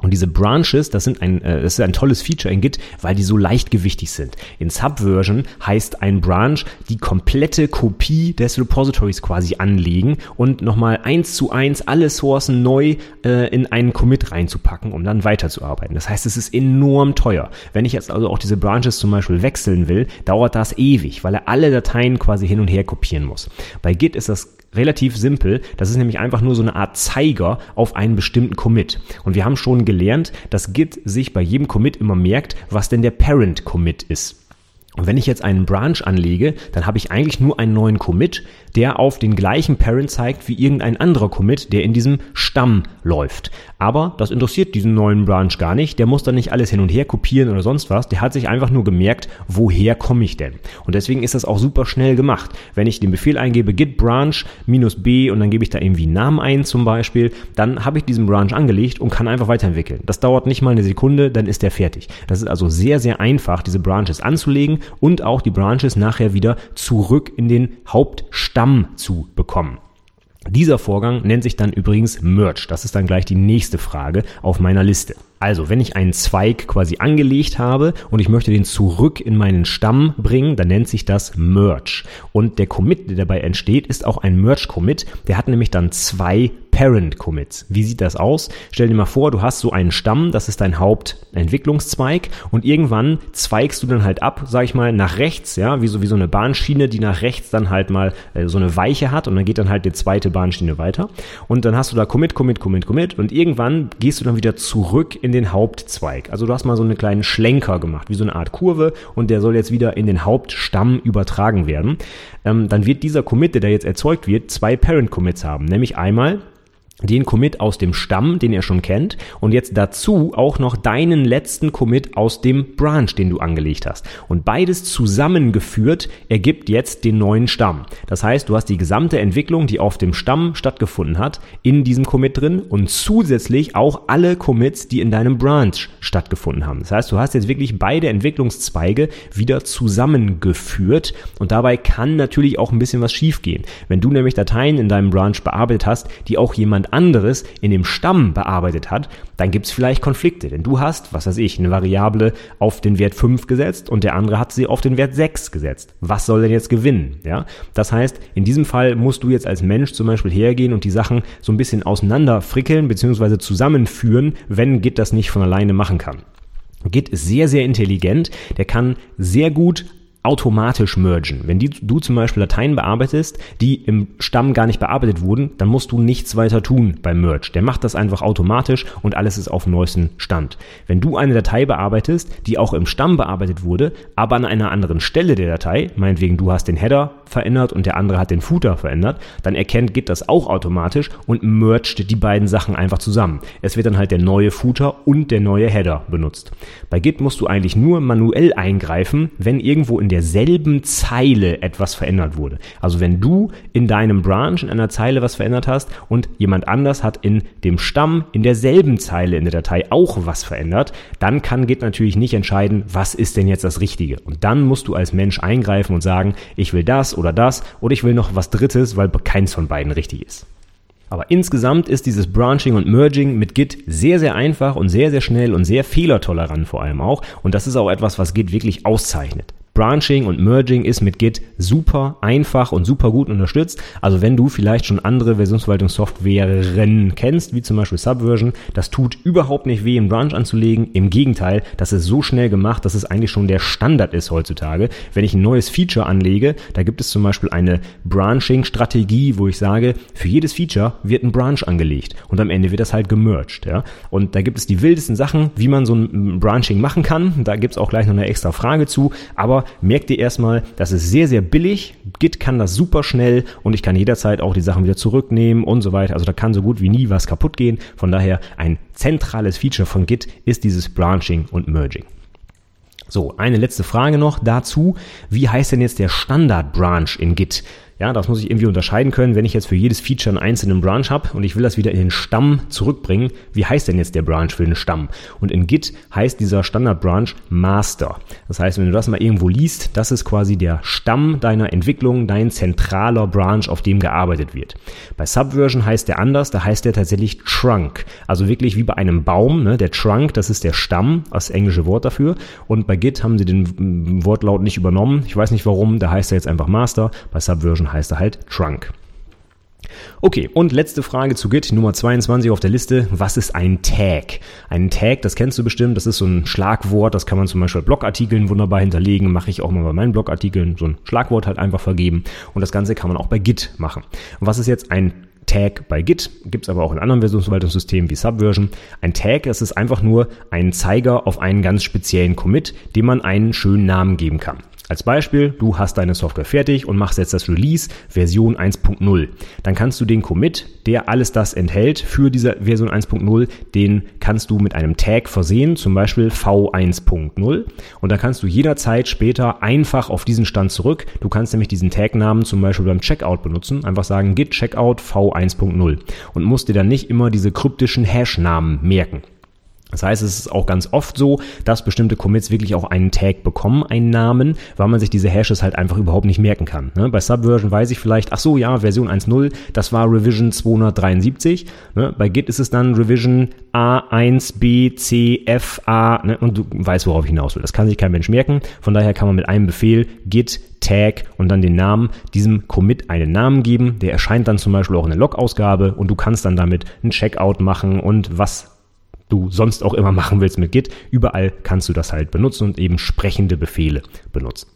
[0.00, 3.14] Und diese Branches, das sind ein, äh, das ist ein tolles Feature in Git, weil
[3.14, 4.36] die so leichtgewichtig sind.
[4.58, 11.34] In Subversion heißt ein Branch die komplette Kopie des Repositories quasi anlegen und nochmal eins
[11.36, 15.94] zu eins alle Sourcen neu äh, in einen Commit reinzupacken, um dann weiterzuarbeiten.
[15.94, 17.50] Das heißt, es ist enorm teuer.
[17.72, 21.34] Wenn ich jetzt also auch diese Branches zum Beispiel wechseln will, dauert das ewig, weil
[21.34, 23.48] er alle Dateien quasi hin und her kopieren muss.
[23.80, 25.60] Bei Git ist das relativ simpel.
[25.76, 29.00] Das ist nämlich einfach nur so eine Art Zeiger auf einen bestimmten Commit.
[29.24, 33.02] Und wir haben schon gelernt, dass Git sich bei jedem Commit immer merkt, was denn
[33.02, 34.43] der Parent Commit ist.
[34.96, 38.44] Und wenn ich jetzt einen Branch anlege, dann habe ich eigentlich nur einen neuen Commit,
[38.76, 43.50] der auf den gleichen Parent zeigt wie irgendein anderer Commit, der in diesem Stamm läuft.
[43.78, 45.98] Aber das interessiert diesen neuen Branch gar nicht.
[45.98, 48.08] Der muss dann nicht alles hin und her kopieren oder sonst was.
[48.08, 50.54] Der hat sich einfach nur gemerkt, woher komme ich denn?
[50.86, 52.52] Und deswegen ist das auch super schnell gemacht.
[52.74, 56.04] Wenn ich den Befehl eingebe, git branch minus b und dann gebe ich da irgendwie
[56.04, 60.00] einen Namen ein zum Beispiel, dann habe ich diesen Branch angelegt und kann einfach weiterentwickeln.
[60.06, 62.08] Das dauert nicht mal eine Sekunde, dann ist der fertig.
[62.26, 66.56] Das ist also sehr, sehr einfach, diese Branches anzulegen und auch die Branches nachher wieder
[66.74, 69.78] zurück in den Hauptstamm zu bekommen.
[70.48, 72.66] Dieser Vorgang nennt sich dann übrigens Merge.
[72.68, 75.14] Das ist dann gleich die nächste Frage auf meiner Liste.
[75.44, 79.66] Also, wenn ich einen Zweig quasi angelegt habe und ich möchte den zurück in meinen
[79.66, 82.04] Stamm bringen, dann nennt sich das Merge.
[82.32, 85.04] Und der Commit, der dabei entsteht, ist auch ein Merge-Commit.
[85.28, 87.66] Der hat nämlich dann zwei Parent Commits.
[87.68, 88.48] Wie sieht das aus?
[88.72, 93.18] Stell dir mal vor, du hast so einen Stamm, das ist dein Hauptentwicklungszweig und irgendwann
[93.30, 96.16] zweigst du dann halt ab, sag ich mal, nach rechts, ja, wie so, wie so
[96.16, 99.44] eine Bahnschiene, die nach rechts dann halt mal äh, so eine Weiche hat und dann
[99.44, 101.10] geht dann halt die zweite Bahnschiene weiter
[101.46, 104.56] und dann hast du da Commit, Commit, Commit, Commit und irgendwann gehst du dann wieder
[104.56, 106.30] zurück in den Hauptzweig.
[106.30, 109.30] Also du hast mal so einen kleinen Schlenker gemacht, wie so eine Art Kurve und
[109.30, 111.98] der soll jetzt wieder in den Hauptstamm übertragen werden.
[112.44, 115.96] Ähm, dann wird dieser Commit, der da jetzt erzeugt wird, zwei Parent Commits haben, nämlich
[115.96, 116.40] einmal
[117.02, 121.24] den Commit aus dem Stamm, den er schon kennt, und jetzt dazu auch noch deinen
[121.24, 124.06] letzten Commit aus dem Branch, den du angelegt hast.
[124.28, 127.86] Und beides zusammengeführt ergibt jetzt den neuen Stamm.
[128.06, 132.04] Das heißt, du hast die gesamte Entwicklung, die auf dem Stamm stattgefunden hat, in diesem
[132.04, 136.80] Commit drin und zusätzlich auch alle Commits, die in deinem Branch stattgefunden haben.
[136.80, 142.72] Das heißt, du hast jetzt wirklich beide Entwicklungszweige wieder zusammengeführt und dabei kann natürlich auch
[142.72, 143.64] ein bisschen was schiefgehen.
[143.88, 147.70] Wenn du nämlich Dateien in deinem Branch bearbeitet hast, die auch jemand jemand anderes in
[147.70, 150.48] dem Stamm bearbeitet hat, dann gibt es vielleicht Konflikte.
[150.48, 154.14] Denn du hast, was weiß ich, eine Variable auf den Wert 5 gesetzt und der
[154.14, 155.94] andere hat sie auf den Wert 6 gesetzt.
[156.00, 157.16] Was soll denn jetzt gewinnen?
[157.24, 157.46] Ja?
[157.74, 160.90] Das heißt, in diesem Fall musst du jetzt als Mensch zum Beispiel hergehen und die
[160.90, 163.38] Sachen so ein bisschen auseinander frickeln bzw.
[163.38, 166.22] zusammenführen, wenn Git das nicht von alleine machen kann.
[166.90, 168.30] Git ist sehr, sehr intelligent.
[168.58, 169.86] Der kann sehr gut
[170.24, 171.42] automatisch mergen.
[171.44, 175.68] Wenn die, du zum Beispiel Dateien bearbeitest, die im Stamm gar nicht bearbeitet wurden, dann
[175.68, 177.50] musst du nichts weiter tun beim Merge.
[177.52, 180.56] Der macht das einfach automatisch und alles ist auf neuesten Stand.
[180.86, 185.00] Wenn du eine Datei bearbeitest, die auch im Stamm bearbeitet wurde, aber an einer anderen
[185.00, 188.76] Stelle der Datei, meinetwegen du hast den Header verändert und der andere hat den Footer
[188.76, 193.40] verändert, dann erkennt Git das auch automatisch und mergt die beiden Sachen einfach zusammen.
[193.62, 196.52] Es wird dann halt der neue Footer und der neue Header benutzt.
[196.90, 202.36] Bei Git musst du eigentlich nur manuell eingreifen, wenn irgendwo in derselben Zeile etwas verändert
[202.36, 202.58] wurde.
[202.80, 207.02] Also wenn du in deinem Branch in einer Zeile was verändert hast und jemand anders
[207.02, 211.66] hat in dem Stamm in derselben Zeile in der Datei auch was verändert, dann kann
[211.66, 214.20] Git natürlich nicht entscheiden, was ist denn jetzt das Richtige.
[214.20, 217.92] Und dann musst du als Mensch eingreifen und sagen, ich will das oder das oder
[217.92, 220.46] ich will noch was Drittes, weil keins von beiden richtig ist.
[221.10, 225.20] Aber insgesamt ist dieses Branching und Merging mit Git sehr, sehr einfach und sehr, sehr
[225.20, 227.22] schnell und sehr fehlertolerant vor allem auch.
[227.42, 229.54] Und das ist auch etwas, was Git wirklich auszeichnet.
[229.74, 233.82] Branching und Merging ist mit Git super einfach und super gut unterstützt.
[234.00, 239.66] Also wenn du vielleicht schon andere Versionsverwaltungssoftwaren kennst, wie zum Beispiel Subversion, das tut überhaupt
[239.66, 240.92] nicht weh, einen Branch anzulegen.
[240.92, 244.90] Im Gegenteil, das ist so schnell gemacht, dass es eigentlich schon der Standard ist heutzutage.
[245.12, 249.58] Wenn ich ein neues Feature anlege, da gibt es zum Beispiel eine Branching-Strategie, wo ich
[249.58, 253.66] sage, für jedes Feature wird ein Branch angelegt und am Ende wird das halt gemerged.
[253.66, 253.82] Ja?
[254.10, 257.42] Und da gibt es die wildesten Sachen, wie man so ein Branching machen kann.
[257.42, 259.10] Da gibt es auch gleich noch eine extra Frage zu.
[259.34, 261.94] Aber merkt ihr erstmal, das ist sehr, sehr billig.
[262.18, 265.82] Git kann das super schnell und ich kann jederzeit auch die Sachen wieder zurücknehmen und
[265.82, 266.14] so weiter.
[266.14, 267.78] Also da kann so gut wie nie was kaputt gehen.
[267.96, 272.04] Von daher ein zentrales Feature von Git ist dieses Branching und Merging.
[273.08, 274.96] So, eine letzte Frage noch dazu.
[275.30, 277.62] Wie heißt denn jetzt der Standard Branch in Git?
[278.00, 279.36] Ja, das muss ich irgendwie unterscheiden können.
[279.36, 281.92] Wenn ich jetzt für jedes Feature einen einzelnen Branch habe und ich will das wieder
[281.92, 285.08] in den Stamm zurückbringen, wie heißt denn jetzt der Branch für den Stamm?
[285.40, 288.18] Und in Git heißt dieser Standard-Branch Master.
[288.48, 292.26] Das heißt, wenn du das mal irgendwo liest, das ist quasi der Stamm deiner Entwicklung,
[292.26, 294.74] dein zentraler Branch, auf dem gearbeitet wird.
[295.16, 298.06] Bei Subversion heißt der anders, da heißt der tatsächlich Trunk.
[298.26, 299.76] Also wirklich wie bei einem Baum, ne?
[299.76, 302.34] der Trunk, das ist der Stamm, das englische Wort dafür.
[302.66, 305.22] Und bei Git haben sie den Wortlaut nicht übernommen.
[305.26, 307.12] Ich weiß nicht warum, da heißt er jetzt einfach Master.
[307.30, 308.92] Bei Subversion Version heißt er halt Trunk.
[310.20, 313.06] Okay, und letzte Frage zu Git, Nummer 22 auf der Liste.
[313.10, 314.40] Was ist ein Tag?
[314.68, 317.60] Ein Tag, das kennst du bestimmt, das ist so ein Schlagwort, das kann man zum
[317.60, 321.46] Beispiel bei Blogartikeln wunderbar hinterlegen, mache ich auch mal bei meinen Blogartikeln, so ein Schlagwort
[321.46, 322.24] halt einfach vergeben.
[322.54, 324.02] Und das Ganze kann man auch bei Git machen.
[324.40, 325.12] Und was ist jetzt ein
[325.46, 328.70] Tag bei Git, gibt es aber auch in anderen Versionsverwaltungssystemen wie Subversion.
[329.02, 333.20] Ein Tag, das ist einfach nur ein Zeiger auf einen ganz speziellen Commit, dem man
[333.20, 334.58] einen schönen Namen geben kann.
[334.86, 339.28] Als Beispiel, du hast deine Software fertig und machst jetzt das Release Version 1.0.
[339.62, 344.50] Dann kannst du den Commit, der alles das enthält für diese Version 1.0, den kannst
[344.50, 347.64] du mit einem Tag versehen, zum Beispiel V1.0.
[348.02, 351.06] Und dann kannst du jederzeit später einfach auf diesen Stand zurück.
[351.20, 353.86] Du kannst nämlich diesen Tag-Namen zum Beispiel beim Checkout benutzen.
[353.86, 355.98] Einfach sagen git checkout V1.0
[356.34, 359.22] und musst dir dann nicht immer diese kryptischen Hash-Namen merken.
[359.90, 363.44] Das heißt, es ist auch ganz oft so, dass bestimmte Commits wirklich auch einen Tag
[363.44, 366.90] bekommen, einen Namen, weil man sich diese Hashes halt einfach überhaupt nicht merken kann.
[366.96, 367.10] Ne?
[367.10, 371.66] Bei Subversion weiß ich vielleicht, ach so, ja, Version 1.0, das war Revision 273.
[371.94, 372.12] Ne?
[372.16, 376.38] Bei Git ist es dann Revision A1, B, C, F, A ne?
[376.38, 377.62] und du weißt, worauf ich hinaus will.
[377.62, 378.60] Das kann sich kein Mensch merken.
[378.80, 383.10] Von daher kann man mit einem Befehl Git Tag und dann den Namen, diesem Commit
[383.10, 383.98] einen Namen geben.
[384.00, 387.10] Der erscheint dann zum Beispiel auch in der Log-Ausgabe und du kannst dann damit einen
[387.10, 388.73] Checkout machen und was
[389.34, 390.90] du sonst auch immer machen willst mit Git.
[391.10, 394.68] Überall kannst du das halt benutzen und eben sprechende Befehle benutzen.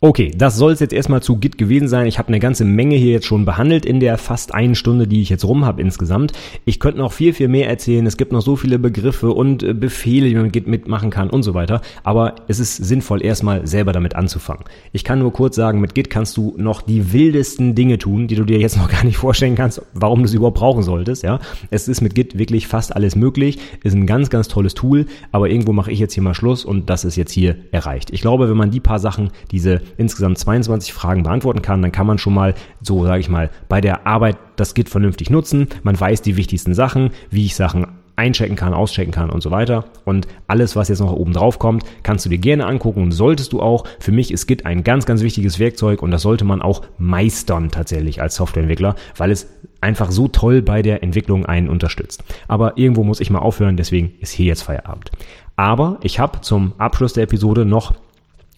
[0.00, 2.06] Okay, das soll es jetzt erstmal zu Git gewesen sein.
[2.06, 5.20] Ich habe eine ganze Menge hier jetzt schon behandelt in der fast einen Stunde, die
[5.20, 6.30] ich jetzt rum habe insgesamt.
[6.64, 8.06] Ich könnte noch viel, viel mehr erzählen.
[8.06, 11.28] Es gibt noch so viele Begriffe und äh, Befehle, die man mit Git mitmachen kann
[11.30, 11.80] und so weiter.
[12.04, 14.62] Aber es ist sinnvoll, erstmal selber damit anzufangen.
[14.92, 18.36] Ich kann nur kurz sagen, mit Git kannst du noch die wildesten Dinge tun, die
[18.36, 21.24] du dir jetzt noch gar nicht vorstellen kannst, warum du es überhaupt brauchen solltest.
[21.24, 23.58] Ja, Es ist mit Git wirklich fast alles möglich.
[23.82, 25.06] Ist ein ganz, ganz tolles Tool.
[25.32, 28.10] Aber irgendwo mache ich jetzt hier mal Schluss und das ist jetzt hier erreicht.
[28.12, 32.06] Ich glaube, wenn man die paar Sachen, diese insgesamt 22 Fragen beantworten kann, dann kann
[32.06, 35.68] man schon mal, so sage ich mal, bei der Arbeit das Git vernünftig nutzen.
[35.82, 37.86] Man weiß die wichtigsten Sachen, wie ich Sachen
[38.18, 39.84] einchecken kann, auschecken kann und so weiter.
[40.04, 43.52] Und alles, was jetzt noch oben drauf kommt, kannst du dir gerne angucken und solltest
[43.52, 43.84] du auch.
[44.00, 47.70] Für mich ist Git ein ganz, ganz wichtiges Werkzeug und das sollte man auch meistern
[47.70, 49.48] tatsächlich als Softwareentwickler, weil es
[49.80, 52.24] einfach so toll bei der Entwicklung einen unterstützt.
[52.48, 55.12] Aber irgendwo muss ich mal aufhören, deswegen ist hier jetzt Feierabend.
[55.54, 57.94] Aber ich habe zum Abschluss der Episode noch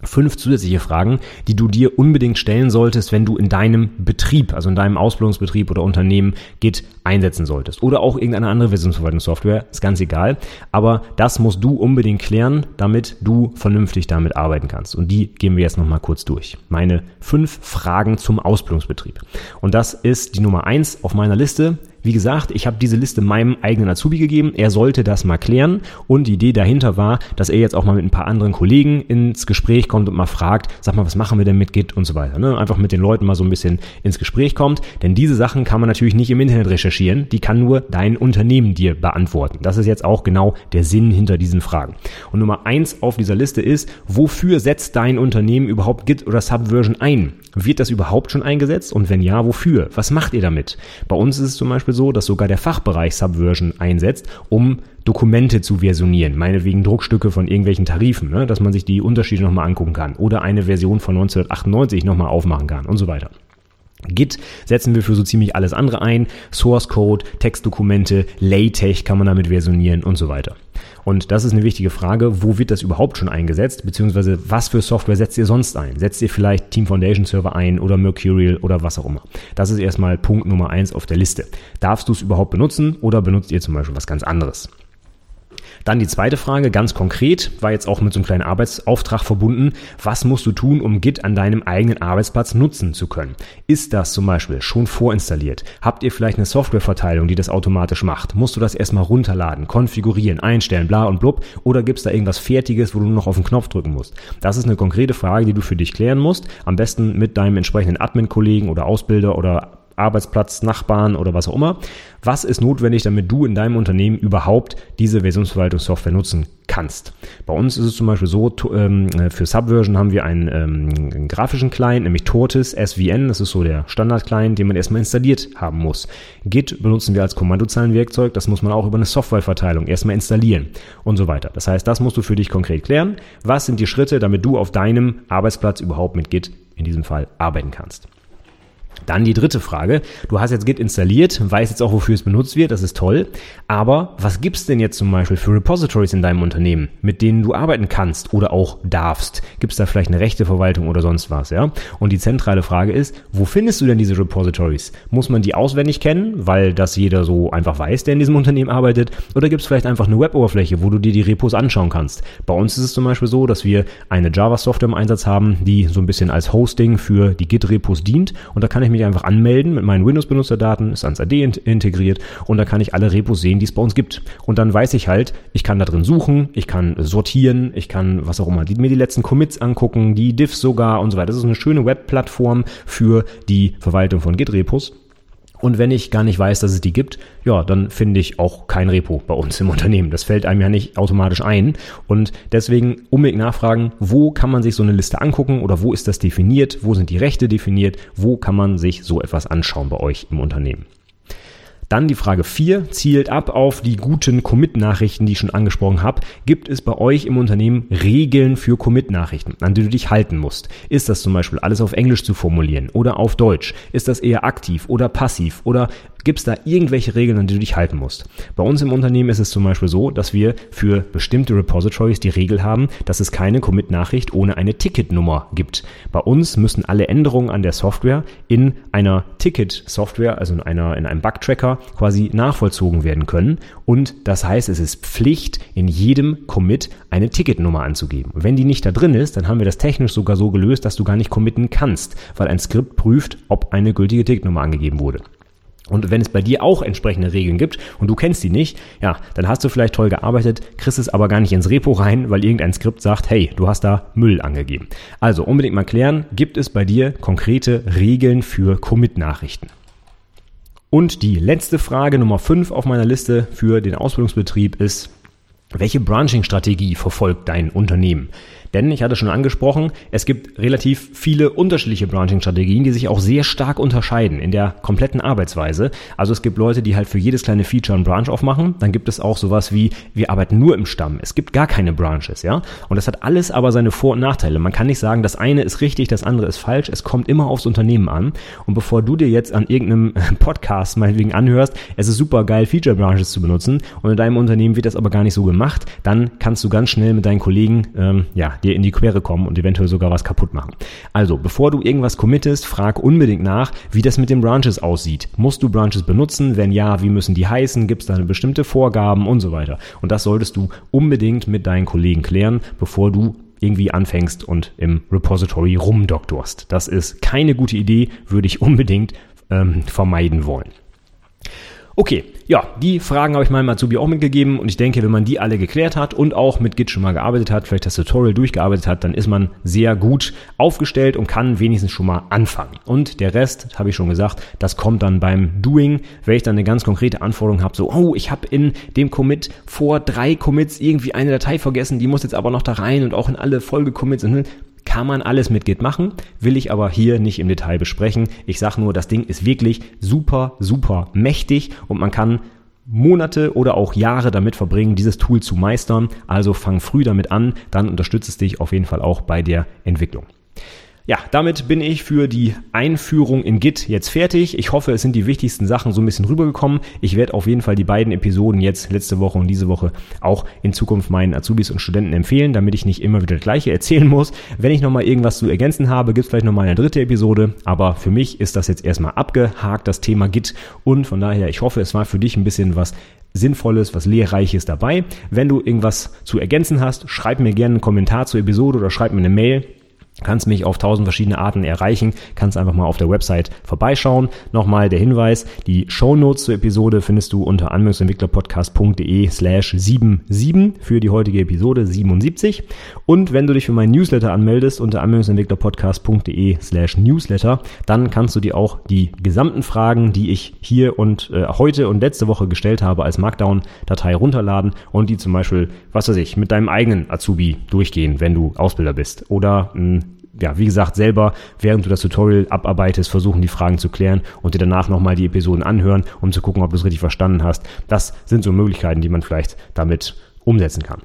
[0.02, 4.68] fünf zusätzliche Fragen, die du dir unbedingt stellen solltest, wenn du in deinem Betrieb, also
[4.68, 7.82] in deinem Ausbildungsbetrieb oder Unternehmen Git einsetzen solltest.
[7.82, 10.36] Oder auch irgendeine andere Versionsverwaltungssoftware, ist ganz egal.
[10.72, 14.94] Aber das musst du unbedingt klären, damit du vernünftig damit arbeiten kannst.
[14.94, 16.56] Und die gehen wir jetzt nochmal kurz durch.
[16.68, 19.20] Meine fünf Fragen zum Ausbildungsbetrieb.
[19.60, 21.78] Und das ist die Nummer eins auf meiner Liste.
[22.02, 24.52] Wie gesagt, ich habe diese Liste meinem eigenen Azubi gegeben.
[24.56, 25.80] Er sollte das mal klären.
[26.06, 29.02] Und die Idee dahinter war, dass er jetzt auch mal mit ein paar anderen Kollegen
[29.02, 32.06] ins Gespräch kommt und mal fragt, sag mal, was machen wir denn mit Git und
[32.06, 32.38] so weiter.
[32.38, 32.56] Ne?
[32.56, 34.80] Einfach mit den Leuten mal so ein bisschen ins Gespräch kommt.
[35.02, 37.28] Denn diese Sachen kann man natürlich nicht im Internet recherchieren.
[37.30, 39.58] Die kann nur dein Unternehmen dir beantworten.
[39.60, 41.96] Das ist jetzt auch genau der Sinn hinter diesen Fragen.
[42.32, 47.00] Und Nummer eins auf dieser Liste ist, wofür setzt dein Unternehmen überhaupt Git oder Subversion
[47.00, 47.34] ein?
[47.54, 48.92] Wird das überhaupt schon eingesetzt?
[48.92, 49.90] Und wenn ja, wofür?
[49.94, 50.78] Was macht ihr damit?
[51.08, 55.60] Bei uns ist es zum Beispiel so, dass sogar der Fachbereich Subversion einsetzt, um Dokumente
[55.60, 59.92] zu versionieren, meinetwegen Druckstücke von irgendwelchen Tarifen, ne, dass man sich die Unterschiede nochmal angucken
[59.92, 63.30] kann oder eine Version von 1998 nochmal aufmachen kann und so weiter.
[64.08, 66.26] Git setzen wir für so ziemlich alles andere ein.
[66.52, 70.56] Source Code, Textdokumente, LaTeX kann man damit versionieren und so weiter.
[71.04, 74.82] Und das ist eine wichtige Frage, wo wird das überhaupt schon eingesetzt, beziehungsweise was für
[74.82, 75.98] Software setzt ihr sonst ein?
[75.98, 79.22] Setzt ihr vielleicht Team Foundation Server ein oder Mercurial oder was auch immer?
[79.54, 81.46] Das ist erstmal Punkt Nummer eins auf der Liste.
[81.80, 84.68] Darfst du es überhaupt benutzen oder benutzt ihr zum Beispiel was ganz anderes?
[85.84, 89.72] Dann die zweite Frage, ganz konkret, war jetzt auch mit so einem kleinen Arbeitsauftrag verbunden.
[90.02, 93.34] Was musst du tun, um Git an deinem eigenen Arbeitsplatz nutzen zu können?
[93.66, 95.64] Ist das zum Beispiel schon vorinstalliert?
[95.80, 98.34] Habt ihr vielleicht eine Softwareverteilung, die das automatisch macht?
[98.34, 101.44] Musst du das erstmal runterladen, konfigurieren, einstellen, bla und blub?
[101.64, 104.14] Oder gibt es da irgendwas Fertiges, wo du nur noch auf den Knopf drücken musst?
[104.40, 106.46] Das ist eine konkrete Frage, die du für dich klären musst.
[106.64, 111.78] Am besten mit deinem entsprechenden Admin-Kollegen oder Ausbilder oder Arbeitsplatz, Nachbarn oder was auch immer.
[112.22, 117.14] Was ist notwendig, damit du in deinem Unternehmen überhaupt diese Versionsverwaltungssoftware nutzen kannst?
[117.46, 121.28] Bei uns ist es zum Beispiel so, ähm, für Subversion haben wir einen, ähm, einen
[121.28, 123.28] grafischen Client, nämlich Tortoise SVN.
[123.28, 126.08] Das ist so der Standard-Client, den man erstmal installiert haben muss.
[126.44, 128.34] Git benutzen wir als Kommandozeilenwerkzeug.
[128.34, 130.68] Das muss man auch über eine Softwareverteilung erstmal installieren
[131.04, 131.50] und so weiter.
[131.54, 133.16] Das heißt, das musst du für dich konkret klären.
[133.44, 137.28] Was sind die Schritte, damit du auf deinem Arbeitsplatz überhaupt mit Git in diesem Fall
[137.38, 138.08] arbeiten kannst?
[139.06, 140.02] Dann die dritte Frage.
[140.28, 143.28] Du hast jetzt Git installiert, weißt jetzt auch, wofür es benutzt wird, das ist toll.
[143.68, 147.54] Aber was gibt's denn jetzt zum Beispiel für Repositories in deinem Unternehmen, mit denen du
[147.54, 149.42] arbeiten kannst oder auch darfst?
[149.60, 151.72] Gibt's da vielleicht eine Rechteverwaltung oder sonst was, ja?
[151.98, 154.92] Und die zentrale Frage ist, wo findest du denn diese Repositories?
[155.10, 158.70] Muss man die auswendig kennen, weil das jeder so einfach weiß, der in diesem Unternehmen
[158.70, 159.10] arbeitet?
[159.34, 162.22] Oder gibt's vielleicht einfach eine Web-Oberfläche, wo du dir die Repos anschauen kannst?
[162.46, 165.84] Bei uns ist es zum Beispiel so, dass wir eine Java-Software im Einsatz haben, die
[165.86, 168.34] so ein bisschen als Hosting für die Git-Repos dient.
[168.54, 172.18] Und da kann ich ich mich einfach anmelden mit meinen Windows-Benutzerdaten, ist ans AD integriert
[172.46, 174.22] und da kann ich alle Repos sehen, die es bei uns gibt.
[174.46, 178.26] Und dann weiß ich halt, ich kann da drin suchen, ich kann sortieren, ich kann
[178.26, 181.28] was auch immer, die, mir die letzten Commits angucken, die Diffs sogar und so weiter.
[181.28, 184.92] Das ist eine schöne Webplattform für die Verwaltung von Git-Repos.
[185.60, 188.66] Und wenn ich gar nicht weiß, dass es die gibt, ja, dann finde ich auch
[188.66, 190.10] kein Repo bei uns im Unternehmen.
[190.10, 191.74] Das fällt einem ja nicht automatisch ein.
[192.06, 196.08] Und deswegen unbedingt nachfragen, wo kann man sich so eine Liste angucken oder wo ist
[196.08, 196.78] das definiert?
[196.82, 197.96] Wo sind die Rechte definiert?
[198.16, 200.86] Wo kann man sich so etwas anschauen bei euch im Unternehmen?
[201.90, 206.20] Dann die Frage 4 zielt ab auf die guten Commit-Nachrichten, die ich schon angesprochen habe.
[206.46, 210.68] Gibt es bei euch im Unternehmen Regeln für Commit-Nachrichten, an die du dich halten musst?
[210.88, 213.74] Ist das zum Beispiel alles auf Englisch zu formulieren oder auf Deutsch?
[213.90, 215.88] Ist das eher aktiv oder passiv oder
[216.24, 218.28] Gibt es da irgendwelche Regeln, an die du dich halten musst?
[218.56, 222.28] Bei uns im Unternehmen ist es zum Beispiel so, dass wir für bestimmte Repositories die
[222.28, 225.82] Regel haben, dass es keine Commit-Nachricht ohne eine Ticketnummer gibt.
[226.12, 231.06] Bei uns müssen alle Änderungen an der Software in einer Ticket-Software, also in, einer, in
[231.06, 233.58] einem Bug-Tracker, quasi nachvollzogen werden können.
[233.86, 238.30] Und das heißt, es ist Pflicht, in jedem Commit eine Ticketnummer anzugeben.
[238.34, 240.96] wenn die nicht da drin ist, dann haben wir das technisch sogar so gelöst, dass
[240.96, 245.20] du gar nicht committen kannst, weil ein Skript prüft, ob eine gültige Ticketnummer angegeben wurde.
[245.90, 249.18] Und wenn es bei dir auch entsprechende Regeln gibt und du kennst die nicht, ja,
[249.34, 252.44] dann hast du vielleicht toll gearbeitet, kriegst es aber gar nicht ins Repo rein, weil
[252.44, 254.88] irgendein Skript sagt, hey, du hast da Müll angegeben.
[255.20, 259.66] Also unbedingt mal klären, gibt es bei dir konkrete Regeln für Commit-Nachrichten?
[260.88, 265.10] Und die letzte Frage Nummer 5 auf meiner Liste für den Ausbildungsbetrieb ist,
[265.72, 268.30] welche Branching-Strategie verfolgt dein Unternehmen?
[268.74, 273.44] Denn ich hatte schon angesprochen, es gibt relativ viele unterschiedliche Branching-Strategien, die sich auch sehr
[273.44, 275.90] stark unterscheiden in der kompletten Arbeitsweise.
[276.16, 278.76] Also es gibt Leute, die halt für jedes kleine Feature einen Branch aufmachen.
[278.78, 281.18] Dann gibt es auch sowas wie, wir arbeiten nur im Stamm.
[281.20, 282.62] Es gibt gar keine Branches, ja.
[282.88, 284.58] Und das hat alles aber seine Vor- und Nachteile.
[284.58, 286.88] Man kann nicht sagen, das eine ist richtig, das andere ist falsch.
[286.88, 288.32] Es kommt immer aufs Unternehmen an.
[288.66, 292.96] Und bevor du dir jetzt an irgendeinem Podcast meinetwegen anhörst, es ist super geil, Feature
[292.96, 296.38] Branches zu benutzen und in deinem Unternehmen wird das aber gar nicht so gemacht, dann
[296.38, 299.58] kannst du ganz schnell mit deinen Kollegen, ähm, ja, dir in die Quere kommen und
[299.58, 300.74] eventuell sogar was kaputt machen.
[301.12, 305.28] Also, bevor du irgendwas committest, frag unbedingt nach, wie das mit den Branches aussieht.
[305.36, 306.56] Musst du Branches benutzen?
[306.56, 307.86] Wenn ja, wie müssen die heißen?
[307.86, 309.78] Gibt es da eine bestimmte Vorgaben und so weiter?
[310.00, 315.02] Und das solltest du unbedingt mit deinen Kollegen klären, bevor du irgendwie anfängst und im
[315.12, 316.72] Repository rumdoktorst.
[316.72, 319.12] Das ist keine gute Idee, würde ich unbedingt
[319.50, 320.70] ähm, vermeiden wollen.
[322.00, 325.26] Okay, ja, die Fragen habe ich meinem Azubi auch mitgegeben und ich denke, wenn man
[325.26, 328.32] die alle geklärt hat und auch mit Git schon mal gearbeitet hat, vielleicht das Tutorial
[328.32, 332.78] durchgearbeitet hat, dann ist man sehr gut aufgestellt und kann wenigstens schon mal anfangen.
[332.86, 336.54] Und der Rest, habe ich schon gesagt, das kommt dann beim Doing, wenn ich dann
[336.54, 340.80] eine ganz konkrete Anforderung habe, so, oh, ich habe in dem Commit vor drei Commits
[340.80, 343.60] irgendwie eine Datei vergessen, die muss jetzt aber noch da rein und auch in alle
[343.60, 344.24] Folgecommits
[344.84, 348.28] kann man alles mit Git machen, will ich aber hier nicht im Detail besprechen.
[348.46, 352.40] Ich sage nur, das Ding ist wirklich super, super mächtig und man kann
[352.86, 356.08] Monate oder auch Jahre damit verbringen, dieses Tool zu meistern.
[356.26, 359.66] Also fang früh damit an, dann unterstützt es dich auf jeden Fall auch bei der
[359.84, 360.24] Entwicklung.
[361.10, 364.56] Ja, damit bin ich für die Einführung in Git jetzt fertig.
[364.56, 366.78] Ich hoffe, es sind die wichtigsten Sachen so ein bisschen rübergekommen.
[367.00, 369.90] Ich werde auf jeden Fall die beiden Episoden jetzt letzte Woche und diese Woche
[370.20, 373.72] auch in Zukunft meinen Azubis und Studenten empfehlen, damit ich nicht immer wieder das gleiche
[373.72, 374.30] erzählen muss.
[374.56, 377.54] Wenn ich nochmal irgendwas zu ergänzen habe, gibt es vielleicht nochmal eine dritte Episode.
[377.64, 380.54] Aber für mich ist das jetzt erstmal abgehakt, das Thema Git.
[380.84, 382.94] Und von daher, ich hoffe, es war für dich ein bisschen was
[383.32, 385.02] Sinnvolles, was Lehrreiches dabei.
[385.32, 389.10] Wenn du irgendwas zu ergänzen hast, schreib mir gerne einen Kommentar zur Episode oder schreib
[389.10, 389.66] mir eine Mail
[390.22, 394.28] kannst mich auf tausend verschiedene Arten erreichen, kannst einfach mal auf der Website vorbeischauen.
[394.52, 401.00] Nochmal der Hinweis, die Show Notes zur Episode findest du unter anwendungsentwicklerpodcast.de slash 77 für
[401.00, 402.64] die heutige Episode 77.
[403.06, 408.40] Und wenn du dich für meinen Newsletter anmeldest unter anwendungsentwicklerpodcast.de slash newsletter, dann kannst du
[408.40, 412.82] dir auch die gesamten Fragen, die ich hier und äh, heute und letzte Woche gestellt
[412.82, 417.56] habe, als Markdown-Datei runterladen und die zum Beispiel, was weiß ich, mit deinem eigenen Azubi
[417.70, 420.09] durchgehen, wenn du Ausbilder bist oder ein
[420.42, 424.54] ja, wie gesagt, selber, während du das Tutorial abarbeitest, versuchen, die Fragen zu klären und
[424.54, 427.62] dir danach nochmal die Episoden anhören, um zu gucken, ob du es richtig verstanden hast.
[427.88, 431.02] Das sind so Möglichkeiten, die man vielleicht damit umsetzen kann.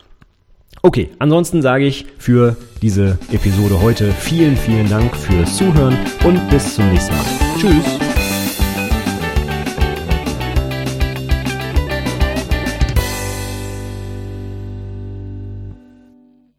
[0.81, 6.75] Okay, ansonsten sage ich für diese Episode heute vielen, vielen Dank fürs Zuhören und bis
[6.75, 7.25] zum nächsten Mal.
[7.57, 8.04] Tschüss!